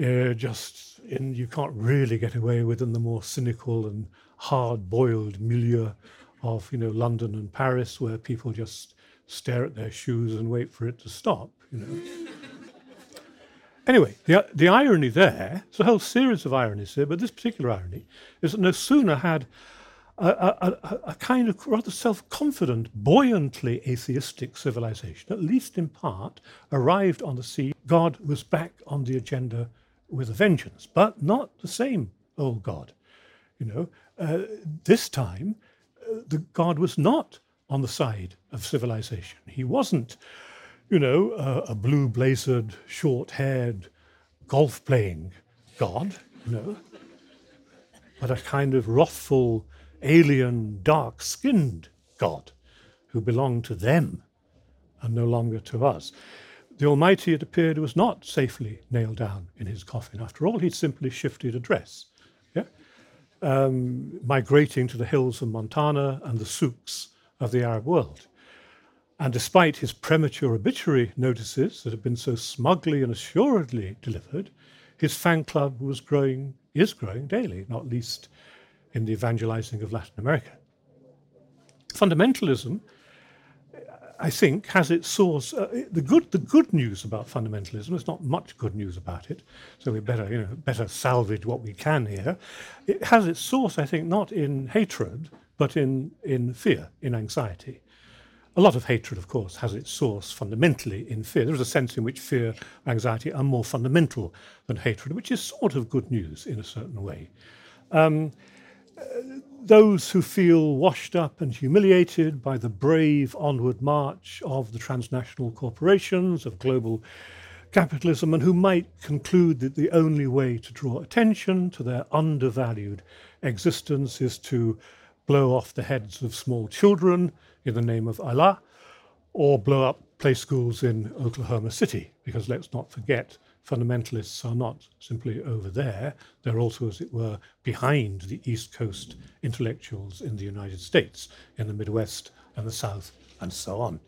uh, 0.00 0.32
just 0.34 1.00
in, 1.00 1.34
you 1.34 1.46
can't 1.46 1.72
really 1.74 2.18
get 2.18 2.34
away 2.34 2.62
with 2.62 2.80
in 2.80 2.92
the 2.92 3.00
more 3.00 3.22
cynical 3.22 3.86
and 3.86 4.06
hard-boiled 4.36 5.40
milieu 5.40 5.90
of, 6.42 6.70
you 6.70 6.78
know, 6.78 6.90
London 6.90 7.34
and 7.34 7.52
Paris, 7.52 8.00
where 8.00 8.16
people 8.16 8.52
just 8.52 8.94
stare 9.26 9.64
at 9.64 9.74
their 9.74 9.90
shoes 9.90 10.34
and 10.34 10.48
wait 10.48 10.72
for 10.72 10.86
it 10.86 10.98
to 11.00 11.08
stop, 11.08 11.50
you 11.72 11.78
know. 11.78 12.30
anyway, 13.86 14.14
the, 14.24 14.46
the 14.54 14.68
irony 14.68 15.08
there, 15.08 15.64
there's 15.64 15.80
a 15.80 15.84
whole 15.84 15.98
series 15.98 16.46
of 16.46 16.54
ironies 16.54 16.94
here, 16.94 17.06
but 17.06 17.18
this 17.18 17.30
particular 17.30 17.70
irony 17.70 18.06
is 18.40 18.52
that 18.52 18.60
no 18.60 18.70
sooner 18.70 19.16
had 19.16 19.46
a, 20.18 20.78
a, 20.82 21.00
a, 21.10 21.14
kind 21.14 21.48
of 21.48 21.66
rather 21.66 21.90
self 21.90 22.28
confident, 22.28 22.88
buoyantly 22.94 23.80
atheistic 23.88 24.56
civilization, 24.56 25.32
at 25.32 25.42
least 25.42 25.78
in 25.78 25.88
part, 25.88 26.40
arrived 26.72 27.22
on 27.22 27.36
the 27.36 27.42
scene. 27.42 27.72
God 27.86 28.18
was 28.18 28.42
back 28.42 28.72
on 28.86 29.04
the 29.04 29.16
agenda 29.16 29.68
with 30.08 30.30
a 30.30 30.32
vengeance, 30.32 30.86
but 30.86 31.22
not 31.22 31.56
the 31.58 31.68
same 31.68 32.10
old 32.36 32.62
God. 32.62 32.92
You 33.58 33.66
know, 33.66 33.88
uh, 34.18 34.42
this 34.84 35.08
time, 35.08 35.56
uh, 36.02 36.20
the 36.26 36.38
God 36.52 36.78
was 36.78 36.98
not 36.98 37.38
on 37.70 37.82
the 37.82 37.88
side 37.88 38.34
of 38.52 38.64
civilization. 38.64 39.38
He 39.46 39.64
wasn't, 39.64 40.16
you 40.88 40.98
know, 40.98 41.32
a, 41.32 41.72
a 41.72 41.74
blue 41.74 42.08
blazered, 42.08 42.72
short 42.86 43.32
haired, 43.32 43.88
golf 44.46 44.84
playing 44.84 45.32
God, 45.76 46.14
you 46.46 46.52
know, 46.52 46.76
but 48.20 48.30
a 48.30 48.36
kind 48.36 48.74
of 48.74 48.88
wrathful, 48.88 49.66
alien, 50.02 50.80
dark 50.82 51.22
skinned 51.22 51.88
God 52.18 52.52
who 53.08 53.20
belonged 53.20 53.64
to 53.64 53.74
them 53.74 54.22
and 55.02 55.14
no 55.14 55.24
longer 55.24 55.60
to 55.60 55.86
us. 55.86 56.12
The 56.78 56.86
Almighty, 56.86 57.34
it 57.34 57.42
appeared, 57.42 57.78
was 57.78 57.96
not 57.96 58.24
safely 58.24 58.80
nailed 58.90 59.16
down 59.16 59.48
in 59.56 59.66
his 59.66 59.82
coffin. 59.82 60.20
After 60.20 60.46
all, 60.46 60.58
he'd 60.58 60.74
simply 60.74 61.10
shifted 61.10 61.54
address, 61.54 62.06
yeah? 62.54 62.64
Um, 63.42 64.20
migrating 64.24 64.86
to 64.88 64.96
the 64.96 65.06
hills 65.06 65.42
of 65.42 65.48
Montana 65.48 66.20
and 66.24 66.38
the 66.38 66.46
souks 66.46 67.08
of 67.40 67.50
the 67.50 67.64
Arab 67.64 67.84
world. 67.84 68.28
And 69.18 69.32
despite 69.32 69.78
his 69.78 69.92
premature 69.92 70.54
obituary 70.54 71.12
notices 71.16 71.82
that 71.82 71.90
had 71.90 72.02
been 72.02 72.16
so 72.16 72.36
smugly 72.36 73.02
and 73.02 73.10
assuredly 73.10 73.96
delivered, 74.00 74.50
his 74.96 75.16
fan 75.16 75.44
club 75.44 75.80
was 75.80 76.00
growing, 76.00 76.54
is 76.74 76.92
growing 76.92 77.26
daily, 77.26 77.66
not 77.68 77.88
least 77.88 78.28
in 78.98 79.06
the 79.06 79.12
evangelizing 79.12 79.80
of 79.82 79.92
Latin 79.92 80.18
America. 80.18 80.50
Fundamentalism, 81.94 82.80
I 84.20 84.28
think, 84.28 84.66
has 84.66 84.90
its 84.90 85.06
source. 85.06 85.54
Uh, 85.54 85.84
the 85.92 86.02
good, 86.02 86.30
the 86.32 86.38
good 86.38 86.72
news 86.72 87.04
about 87.04 87.28
fundamentalism 87.28 87.94
is 87.94 88.06
not 88.08 88.24
much 88.24 88.58
good 88.58 88.74
news 88.74 88.96
about 88.96 89.30
it, 89.30 89.44
so 89.78 89.92
we 89.92 90.00
better, 90.00 90.28
you 90.30 90.38
know, 90.38 90.48
better 90.64 90.88
salvage 90.88 91.46
what 91.46 91.60
we 91.60 91.72
can 91.72 92.06
here. 92.06 92.36
It 92.88 93.04
has 93.04 93.28
its 93.28 93.40
source, 93.40 93.78
I 93.78 93.86
think, 93.86 94.06
not 94.06 94.32
in 94.32 94.66
hatred, 94.66 95.30
but 95.56 95.76
in, 95.76 96.10
in 96.24 96.52
fear, 96.52 96.90
in 97.00 97.14
anxiety. 97.14 97.80
A 98.56 98.60
lot 98.60 98.74
of 98.74 98.86
hatred, 98.86 99.18
of 99.18 99.28
course, 99.28 99.54
has 99.56 99.74
its 99.74 99.90
source 99.90 100.32
fundamentally 100.32 101.08
in 101.08 101.22
fear. 101.22 101.44
There 101.44 101.54
is 101.54 101.60
a 101.60 101.64
sense 101.76 101.96
in 101.96 102.02
which 102.02 102.18
fear 102.18 102.54
anxiety 102.88 103.32
are 103.32 103.44
more 103.44 103.62
fundamental 103.64 104.34
than 104.66 104.76
hatred, 104.76 105.14
which 105.14 105.30
is 105.30 105.40
sort 105.40 105.76
of 105.76 105.88
good 105.88 106.10
news 106.10 106.46
in 106.46 106.58
a 106.58 106.64
certain 106.64 107.00
way. 107.00 107.30
Um, 107.92 108.32
those 109.62 110.10
who 110.10 110.22
feel 110.22 110.76
washed 110.76 111.14
up 111.14 111.40
and 111.40 111.54
humiliated 111.54 112.42
by 112.42 112.56
the 112.56 112.70
brave 112.70 113.36
onward 113.38 113.82
march 113.82 114.42
of 114.44 114.72
the 114.72 114.78
transnational 114.78 115.50
corporations, 115.50 116.46
of 116.46 116.58
global 116.58 117.02
capitalism, 117.70 118.32
and 118.32 118.42
who 118.42 118.54
might 118.54 118.86
conclude 119.02 119.60
that 119.60 119.74
the 119.74 119.90
only 119.90 120.26
way 120.26 120.56
to 120.56 120.72
draw 120.72 121.00
attention 121.00 121.68
to 121.70 121.82
their 121.82 122.06
undervalued 122.10 123.02
existence 123.42 124.20
is 124.22 124.38
to 124.38 124.78
blow 125.26 125.54
off 125.54 125.74
the 125.74 125.82
heads 125.82 126.22
of 126.22 126.34
small 126.34 126.66
children 126.68 127.30
in 127.66 127.74
the 127.74 127.82
name 127.82 128.08
of 128.08 128.18
Allah, 128.20 128.60
or 129.34 129.58
blow 129.58 129.86
up 129.86 130.02
play 130.18 130.34
schools 130.34 130.82
in 130.82 131.12
Oklahoma 131.20 131.70
City, 131.70 132.12
because 132.24 132.48
let's 132.48 132.72
not 132.72 132.90
forget, 132.90 133.36
fundamentalists 133.66 134.44
are 134.44 134.54
not 134.54 134.86
simply 134.98 135.42
over 135.42 135.68
there, 135.68 136.14
they're 136.42 136.58
also, 136.58 136.88
as 136.88 137.00
it 137.00 137.12
were, 137.12 137.38
behind 137.62 138.22
the 138.22 138.40
East 138.44 138.72
Coast 138.72 139.16
intellectuals 139.42 140.20
in 140.20 140.36
the 140.36 140.44
United 140.44 140.80
States, 140.80 141.28
in 141.58 141.66
the 141.66 141.74
Midwest 141.74 142.30
and 142.56 142.66
the 142.66 142.72
South, 142.72 143.12
and 143.40 143.52
so 143.52 143.80
on. 143.80 144.00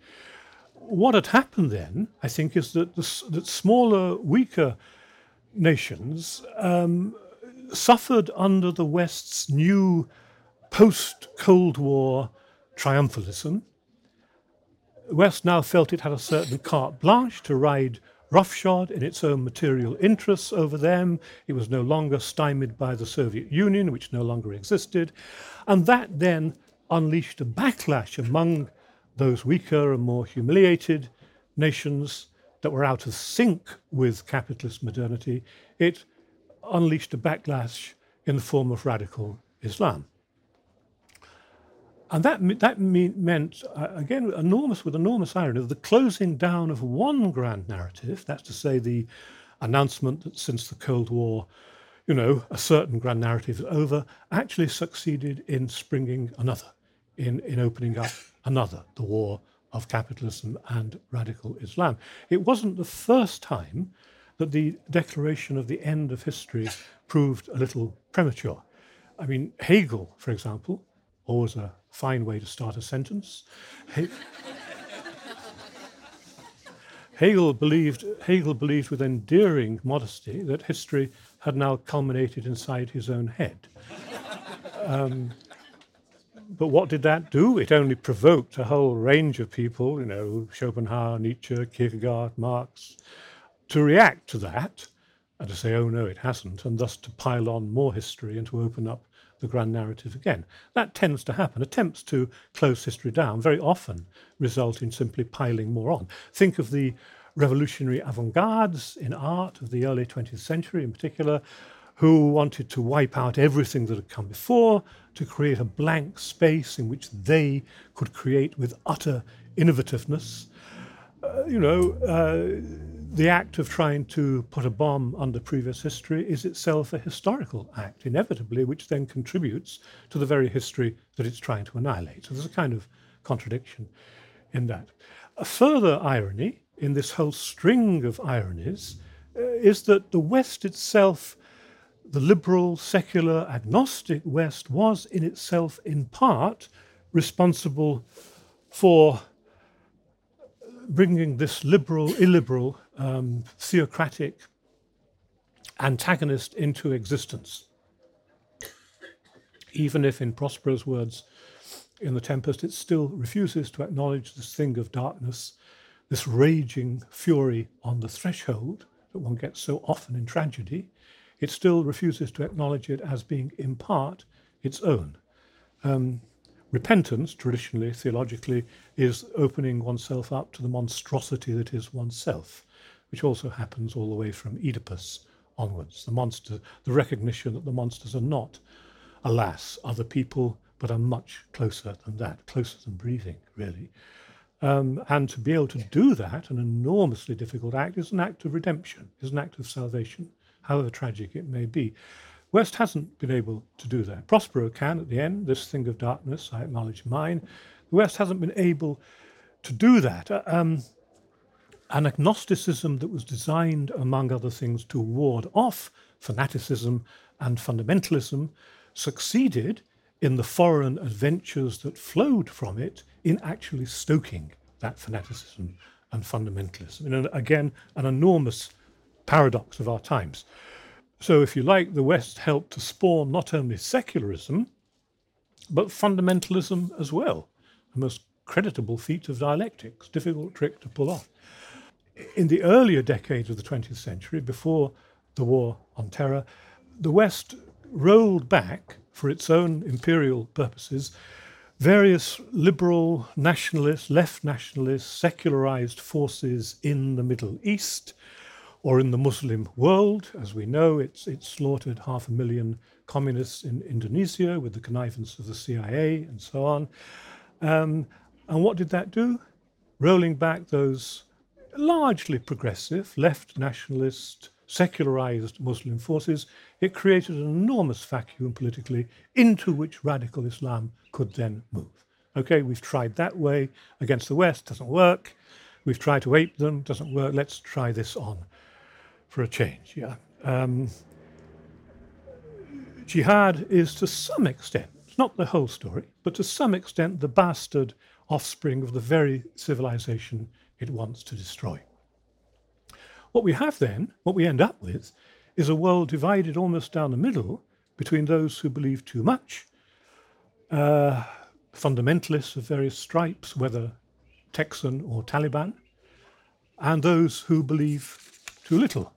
What 0.75 1.15
had 1.15 1.27
happened 1.27 1.71
then, 1.71 2.09
I 2.23 2.29
think, 2.29 2.57
is 2.57 2.73
that, 2.73 2.97
the, 2.97 3.23
that 3.31 3.47
smaller, 3.47 4.17
weaker 4.17 4.77
nations 5.55 6.43
um, 6.57 7.15
suffered 7.73 8.31
under 8.35 8.73
the 8.73 8.85
West's 8.85 9.51
new 9.51 10.09
post 10.71 11.29
Cold 11.39 11.77
War 11.77 12.31
triumphalism. 12.77 13.63
The 15.09 15.15
West 15.15 15.45
now 15.45 15.61
felt 15.61 15.93
it 15.93 16.01
had 16.01 16.13
a 16.13 16.19
certain 16.19 16.59
carte 16.59 17.01
blanche 17.01 17.43
to 17.43 17.57
ride 17.57 18.01
roughshod 18.31 18.91
in 18.91 19.03
its 19.03 19.25
own 19.25 19.45
material 19.45 19.97
interests 20.01 20.53
over 20.53 20.79
them. 20.79 21.21
It 21.47 21.53
was 21.53 21.69
no 21.69 21.83
longer 21.83 22.19
stymied 22.19 22.79
by 22.79 22.95
the 22.95 23.07
Soviet 23.07 23.51
Union, 23.51 23.93
which 23.93 24.13
no 24.13 24.23
longer 24.23 24.53
existed. 24.53 25.13
And 25.67 25.87
that 25.87 26.19
then 26.19 26.57
unleashed 26.91 27.41
a 27.41 27.45
backlash 27.45 28.19
among 28.19 28.71
those 29.17 29.45
weaker 29.45 29.93
and 29.93 30.03
more 30.03 30.25
humiliated 30.25 31.09
nations 31.57 32.29
that 32.63 32.71
were 32.71 32.85
out 32.85 33.07
of 33.07 33.15
sync 33.15 33.69
with 33.91 34.27
capitalist 34.27 34.83
modernity. 34.83 35.45
It 35.79 36.05
unleashed 36.71 37.15
a 37.15 37.19
backlash 37.19 37.95
in 38.27 38.37
the 38.37 38.43
form 38.43 38.71
of 38.71 38.87
radical 38.87 39.39
Islam. 39.63 40.07
And 42.13 42.25
that, 42.25 42.41
that 42.59 42.81
meant, 42.81 43.63
uh, 43.77 43.89
again, 43.95 44.33
enormous, 44.37 44.85
with 44.85 44.97
enormous 44.97 45.37
irony, 45.37 45.65
the 45.65 45.77
closing 45.77 46.37
down 46.37 46.71
of 46.71 46.83
one 46.83 47.31
grand 47.31 47.69
narrative, 47.69 48.25
that's 48.27 48.43
to 48.45 48.53
say, 48.53 48.79
the 48.79 49.07
announcement 49.61 50.25
that 50.25 50.37
since 50.37 50.69
the 50.69 50.75
Cold 50.75 51.11
War, 51.11 51.47
you 52.09 52.15
know, 52.15 52.43
a 52.51 52.59
certain 52.59 52.99
grand 52.99 53.21
narrative 53.21 53.61
is 53.61 53.67
over, 53.69 54.05
actually 54.33 54.67
succeeded 54.67 55.45
in 55.47 55.69
springing 55.69 56.33
another, 56.39 56.67
in, 57.17 57.39
in 57.41 57.61
opening 57.61 57.97
up 57.97 58.11
another, 58.45 58.83
the 58.97 59.03
war 59.05 59.41
of 59.73 59.87
capitalism 59.87 60.59
and 60.69 60.99
radical 61.13 61.57
Islam. 61.61 61.97
It 62.29 62.43
wasn't 62.43 62.77
the 62.77 62.85
first 62.85 63.41
time 63.41 63.93
that 64.39 64.51
the 64.51 64.77
declaration 64.91 65.57
of 65.57 65.69
the 65.69 65.81
end 65.83 66.11
of 66.11 66.25
history 66.25 66.69
proved 67.07 67.49
a 67.51 67.57
little 67.57 67.97
premature. 68.11 68.61
I 69.19 69.27
mean, 69.27 69.53
Hegel, 69.61 70.13
for 70.17 70.33
example, 70.33 70.83
always 71.31 71.55
a 71.55 71.73
fine 71.91 72.25
way 72.25 72.41
to 72.41 72.47
start 72.47 72.77
a 72.77 72.83
sentence. 72.83 73.45
He- 73.95 74.09
Hegel 77.15 77.53
believed, 77.53 78.05
Hegel 78.23 78.55
believed 78.55 78.91
with 78.91 79.03
endearing 79.03 79.79
modesty 79.85 80.43
that 80.43 80.63
history 80.63 81.13
had 81.39 81.55
now 81.55 81.77
culminated 81.77 82.47
inside 82.47 82.91
his 82.91 83.11
own 83.11 83.27
head. 83.27 83.69
Um, 84.85 85.31
but 86.59 86.69
what 86.69 86.89
did 86.89 87.03
that 87.03 87.31
do? 87.31 87.59
It 87.59 87.71
only 87.71 87.95
provoked 87.95 88.59
a 88.59 88.65
whole 88.65 88.97
range 88.97 89.39
of 89.39 89.51
people, 89.51 90.01
you 90.01 90.07
know, 90.07 90.49
Schopenhauer, 90.53 91.19
Nietzsche, 91.19 91.65
Kierkegaard, 91.67 92.33
Marx, 92.39 92.97
to 93.69 93.83
react 93.83 94.29
to 94.31 94.39
that 94.39 94.87
and 95.39 95.49
to 95.49 95.55
say, 95.55 95.75
oh 95.75 95.89
no, 95.91 96.07
it 96.07 96.19
hasn't, 96.19 96.65
and 96.65 96.79
thus 96.79 96.97
to 96.97 97.11
pile 97.13 97.49
on 97.49 97.73
more 97.73 97.95
history 97.95 98.37
and 98.39 98.47
to 98.49 98.63
open 98.63 98.89
up 98.89 99.05
the 99.41 99.49
grand 99.49 99.73
narrative 99.73 100.15
again. 100.15 100.45
That 100.75 100.95
tends 100.95 101.25
to 101.25 101.33
happen. 101.33 101.63
Attempts 101.63 102.03
to 102.05 102.31
close 102.55 102.85
history 102.85 103.11
down 103.11 103.41
very 103.41 103.59
often 103.59 104.07
result 104.39 104.83
in 104.83 104.93
simply 104.93 105.25
piling 105.25 105.73
more 105.73 105.91
on. 105.91 106.09
Think 106.33 106.59
of 106.59 106.71
the 106.71 106.95
revolutionary 107.37 108.01
avant 108.01 108.35
gardes 108.35 108.97
in 108.97 109.13
art 109.13 109.61
of 109.61 109.71
the 109.71 109.87
early 109.87 110.07
20th 110.07 110.39
century 110.39 110.85
in 110.85 110.93
particular, 110.93 111.41
who 111.95 112.29
wanted 112.29 112.71
to 112.71 112.81
wipe 112.81 113.17
out 113.17 113.39
everything 113.39 113.87
that 113.87 113.97
had 113.97 114.09
come 114.09 114.27
before, 114.27 114.83
to 115.15 115.27
create 115.27 115.59
a 115.59 115.65
blank 115.65 116.19
space 116.19 116.79
in 116.79 116.89
which 116.89 117.11
they 117.11 117.63
could 117.95 118.13
create 118.13 118.59
with 118.59 118.75
utter 118.87 119.23
innovativeness. 119.57 120.47
You 121.47 121.61
know, 121.61 121.93
uh, 122.07 122.61
the 123.13 123.29
act 123.29 123.59
of 123.59 123.69
trying 123.69 124.05
to 124.07 124.43
put 124.51 124.65
a 124.65 124.71
bomb 124.71 125.17
under 125.17 125.41
previous 125.41 125.83
history 125.83 126.29
is 126.29 126.45
itself 126.45 126.93
a 126.93 126.99
historical 126.99 127.69
act, 127.77 128.07
inevitably, 128.07 128.65
which 128.65 128.89
then 128.89 129.05
contributes 129.05 129.81
to 130.11 130.19
the 130.19 130.27
very 130.27 130.49
history 130.49 130.97
that 131.17 131.27
it's 131.27 131.39
trying 131.39 131.65
to 131.65 131.79
annihilate. 131.79 132.25
So 132.25 132.35
there's 132.35 132.47
a 132.47 132.51
kind 132.51 132.73
of 132.73 132.87
contradiction 133.25 133.89
in 134.53 134.67
that. 134.69 134.89
A 135.37 135.45
further 135.45 135.99
irony 136.03 136.61
in 136.79 136.95
this 136.95 137.11
whole 137.11 137.33
string 137.33 138.05
of 138.05 138.21
ironies 138.21 138.97
uh, 139.37 139.43
is 139.43 139.83
that 139.83 140.13
the 140.13 140.21
West 140.21 140.65
itself, 140.65 141.37
the 142.05 142.21
liberal, 142.21 142.77
secular, 142.77 143.47
agnostic 143.51 144.23
West, 144.25 144.71
was 144.71 145.07
in 145.07 145.25
itself, 145.25 145.81
in 145.85 146.05
part, 146.07 146.69
responsible 147.13 148.05
for 148.71 149.21
bringing 150.91 151.37
this 151.37 151.65
liberal, 151.65 152.13
illiberal, 152.17 152.79
um, 152.99 153.45
theocratic 153.59 154.41
antagonist 155.79 156.55
into 156.55 156.93
existence. 156.93 157.69
Even 159.73 160.05
if, 160.05 160.21
in 160.21 160.33
Prospero's 160.33 160.87
words 160.87 161.25
in 162.01 162.15
The 162.15 162.21
Tempest, 162.21 162.65
it 162.65 162.73
still 162.73 163.09
refuses 163.09 163.71
to 163.71 163.83
acknowledge 163.85 164.35
this 164.35 164.55
thing 164.55 164.77
of 164.79 164.91
darkness, 164.91 165.53
this 166.09 166.27
raging 166.27 167.03
fury 167.09 167.69
on 167.85 168.01
the 168.01 168.09
threshold 168.09 168.87
that 169.13 169.21
one 169.21 169.37
gets 169.37 169.61
so 169.61 169.79
often 169.87 170.17
in 170.17 170.27
tragedy, 170.27 170.89
it 171.39 171.51
still 171.51 171.85
refuses 171.85 172.33
to 172.33 172.43
acknowledge 172.43 172.91
it 172.91 173.01
as 173.01 173.23
being, 173.23 173.53
in 173.59 173.77
part, 173.77 174.25
its 174.63 174.83
own. 174.83 175.17
Um, 175.85 176.21
repentance, 176.73 177.35
traditionally, 177.35 177.93
theologically, 177.93 178.65
is 178.97 179.25
opening 179.37 179.83
oneself 179.83 180.33
up 180.33 180.53
to 180.53 180.63
the 180.63 180.69
monstrosity 180.69 181.53
that 181.53 181.75
is 181.75 181.93
oneself, 181.93 182.65
which 183.11 183.25
also 183.25 183.49
happens 183.49 183.95
all 183.95 184.09
the 184.09 184.15
way 184.15 184.33
from 184.33 184.59
Oedipus 184.65 185.27
onwards. 185.59 186.05
The 186.05 186.13
monster, 186.13 186.61
the 186.85 186.93
recognition 186.93 187.55
that 187.55 187.65
the 187.65 187.73
monsters 187.73 188.15
are 188.15 188.21
not, 188.21 188.59
alas, 189.25 189.79
other 189.85 190.05
people, 190.05 190.59
but 190.79 190.91
are 190.91 190.99
much 190.99 191.45
closer 191.53 191.97
than 192.05 192.17
that, 192.17 192.47
closer 192.47 192.79
than 192.85 192.95
breathing, 192.95 193.37
really. 193.57 193.91
Um, 194.63 195.03
and 195.09 195.29
to 195.31 195.41
be 195.41 195.53
able 195.53 195.69
to 195.69 195.85
do 195.91 196.15
that, 196.15 196.51
an 196.51 196.59
enormously 196.59 197.35
difficult 197.35 197.75
act, 197.75 197.99
is 197.99 198.13
an 198.13 198.21
act 198.21 198.45
of 198.45 198.55
redemption, 198.55 199.11
is 199.21 199.33
an 199.33 199.39
act 199.39 199.59
of 199.59 199.67
salvation, 199.67 200.31
however 200.63 200.91
tragic 200.91 201.35
it 201.35 201.49
may 201.49 201.67
be. 201.67 201.95
West 202.53 202.75
hasn't 202.77 203.19
been 203.19 203.31
able 203.31 203.65
to 203.79 203.89
do 203.89 204.03
that. 204.03 204.27
Prospero 204.27 204.69
can 204.69 204.99
at 204.99 205.09
the 205.09 205.21
end, 205.21 205.47
this 205.47 205.69
thing 205.69 205.87
of 205.87 205.99
darkness, 205.99 206.51
I 206.53 206.63
acknowledge 206.63 207.05
mine. 207.07 207.41
The 207.91 207.97
West 207.97 208.17
hasn't 208.17 208.41
been 208.41 208.53
able 208.57 209.01
to 209.63 209.73
do 209.73 210.01
that. 210.01 210.31
Uh, 210.31 210.43
um, 210.47 210.83
an 211.91 212.07
agnosticism 212.07 212.99
that 212.99 213.09
was 213.09 213.25
designed, 213.25 213.91
among 213.91 214.33
other 214.33 214.51
things, 214.51 214.85
to 214.87 215.01
ward 215.01 215.47
off 215.55 215.91
fanaticism 216.21 217.05
and 217.41 217.59
fundamentalism 217.59 218.49
succeeded 218.95 219.83
in 220.21 220.37
the 220.37 220.45
foreign 220.45 220.99
adventures 220.99 221.79
that 221.79 221.97
flowed 221.97 222.49
from 222.49 222.79
it 222.79 223.03
in 223.25 223.41
actually 223.43 223.87
stoking 223.87 224.53
that 224.81 224.99
fanaticism 224.99 225.75
and 226.13 226.23
fundamentalism. 226.23 227.07
And 227.07 227.29
again, 227.33 227.73
an 227.97 228.07
enormous 228.07 228.71
paradox 229.27 229.81
of 229.81 229.89
our 229.89 230.01
times. 230.01 230.45
So, 231.21 231.43
if 231.43 231.55
you 231.55 231.63
like, 231.63 231.93
the 231.93 232.03
West 232.03 232.39
helped 232.39 232.73
to 232.73 232.81
spawn 232.81 233.31
not 233.31 233.53
only 233.53 233.77
secularism, 233.77 234.69
but 235.69 235.89
fundamentalism 235.89 236.99
as 236.99 237.13
well. 237.13 237.49
A 237.95 237.99
most 237.99 238.23
creditable 238.47 238.97
feat 238.97 239.29
of 239.29 239.39
dialectics, 239.39 240.09
difficult 240.09 240.55
trick 240.55 240.81
to 240.81 240.89
pull 240.89 241.11
off. 241.11 241.29
In 242.37 242.49
the 242.49 242.63
earlier 242.63 243.03
decades 243.03 243.51
of 243.51 243.57
the 243.57 243.63
20th 243.63 243.97
century, 243.97 244.41
before 244.41 244.93
the 245.35 245.45
War 245.45 245.77
on 245.97 246.09
Terror, 246.09 246.45
the 246.99 247.11
West 247.11 247.55
rolled 247.91 248.49
back, 248.49 248.97
for 249.13 249.29
its 249.29 249.51
own 249.51 249.83
imperial 249.83 250.47
purposes, 250.55 251.13
various 251.79 252.41
liberal 252.51 253.29
nationalist, 253.37 254.09
left 254.09 254.43
nationalist, 254.43 255.19
secularized 255.19 256.01
forces 256.01 256.77
in 256.83 257.17
the 257.17 257.23
Middle 257.23 257.59
East 257.63 258.15
or 258.83 259.01
in 259.01 259.11
the 259.11 259.19
Muslim 259.19 259.69
world. 259.77 260.31
As 260.41 260.55
we 260.55 260.67
know, 260.67 260.99
it's, 260.99 261.27
it 261.27 261.43
slaughtered 261.43 262.01
half 262.01 262.29
a 262.29 262.33
million 262.33 262.79
communists 263.07 263.65
in 263.65 263.83
Indonesia 263.83 264.59
with 264.59 264.73
the 264.73 264.81
connivance 264.81 265.39
of 265.39 265.47
the 265.47 265.55
CIA 265.55 266.23
and 266.23 266.41
so 266.41 266.65
on. 266.65 266.89
Um, 267.61 268.07
and 268.49 268.63
what 268.63 268.77
did 268.77 268.91
that 268.91 269.11
do? 269.11 269.39
Rolling 269.99 270.35
back 270.35 270.69
those 270.69 271.25
largely 271.77 272.39
progressive, 272.39 273.13
left 273.17 273.59
nationalist, 273.59 274.51
secularized 274.67 275.61
Muslim 275.61 275.99
forces, 275.99 276.47
it 276.81 276.95
created 276.95 277.37
an 277.37 277.43
enormous 277.43 278.05
vacuum 278.05 278.53
politically 278.53 279.09
into 279.35 279.73
which 279.73 280.05
radical 280.05 280.47
Islam 280.47 280.93
could 281.13 281.35
then 281.35 281.63
move. 281.73 282.05
Okay, 282.37 282.63
we've 282.63 282.81
tried 282.81 283.17
that 283.17 283.37
way 283.37 283.69
against 284.01 284.29
the 284.29 284.35
West, 284.37 284.67
doesn't 284.67 284.87
work. 284.87 285.35
We've 285.85 285.99
tried 285.99 286.23
to 286.23 286.37
ape 286.37 286.57
them, 286.57 286.83
doesn't 286.83 287.13
work. 287.13 287.35
Let's 287.35 287.59
try 287.59 287.91
this 287.91 288.17
on 288.17 288.39
for 289.31 289.43
a 289.43 289.49
change. 289.49 289.95
Yeah. 289.97 290.17
Um, 290.45 290.89
jihad 293.07 293.67
is 293.71 293.95
to 293.95 294.07
some 294.07 294.47
extent, 294.47 294.91
it's 295.07 295.17
not 295.17 295.37
the 295.37 295.47
whole 295.47 295.69
story, 295.69 296.05
but 296.25 296.35
to 296.35 296.45
some 296.45 296.75
extent 296.75 297.21
the 297.21 297.29
bastard 297.29 297.95
offspring 298.29 298.83
of 298.83 298.93
the 298.93 299.01
very 299.01 299.45
civilization 299.55 300.49
it 300.79 300.91
wants 300.91 301.23
to 301.23 301.35
destroy. 301.35 301.81
What 303.33 303.45
we 303.45 303.53
have 303.53 303.79
then, 303.79 304.13
what 304.25 304.35
we 304.35 304.47
end 304.47 304.61
up 304.61 304.83
with, 304.83 305.13
is 305.57 305.69
a 305.69 305.75
world 305.75 306.09
divided 306.09 306.57
almost 306.57 306.93
down 306.93 307.11
the 307.13 307.17
middle 307.17 307.63
between 307.97 308.25
those 308.25 308.59
who 308.59 308.69
believe 308.69 309.05
too 309.05 309.23
much, 309.23 309.67
uh, 310.71 311.23
fundamentalists 311.73 312.57
of 312.57 312.65
various 312.65 312.99
stripes, 312.99 313.57
whether 313.57 313.93
Texan 314.53 315.03
or 315.03 315.23
Taliban, 315.23 315.75
and 316.79 317.03
those 317.03 317.41
who 317.41 317.63
believe 317.63 318.19
too 318.65 318.79
little, 318.79 319.13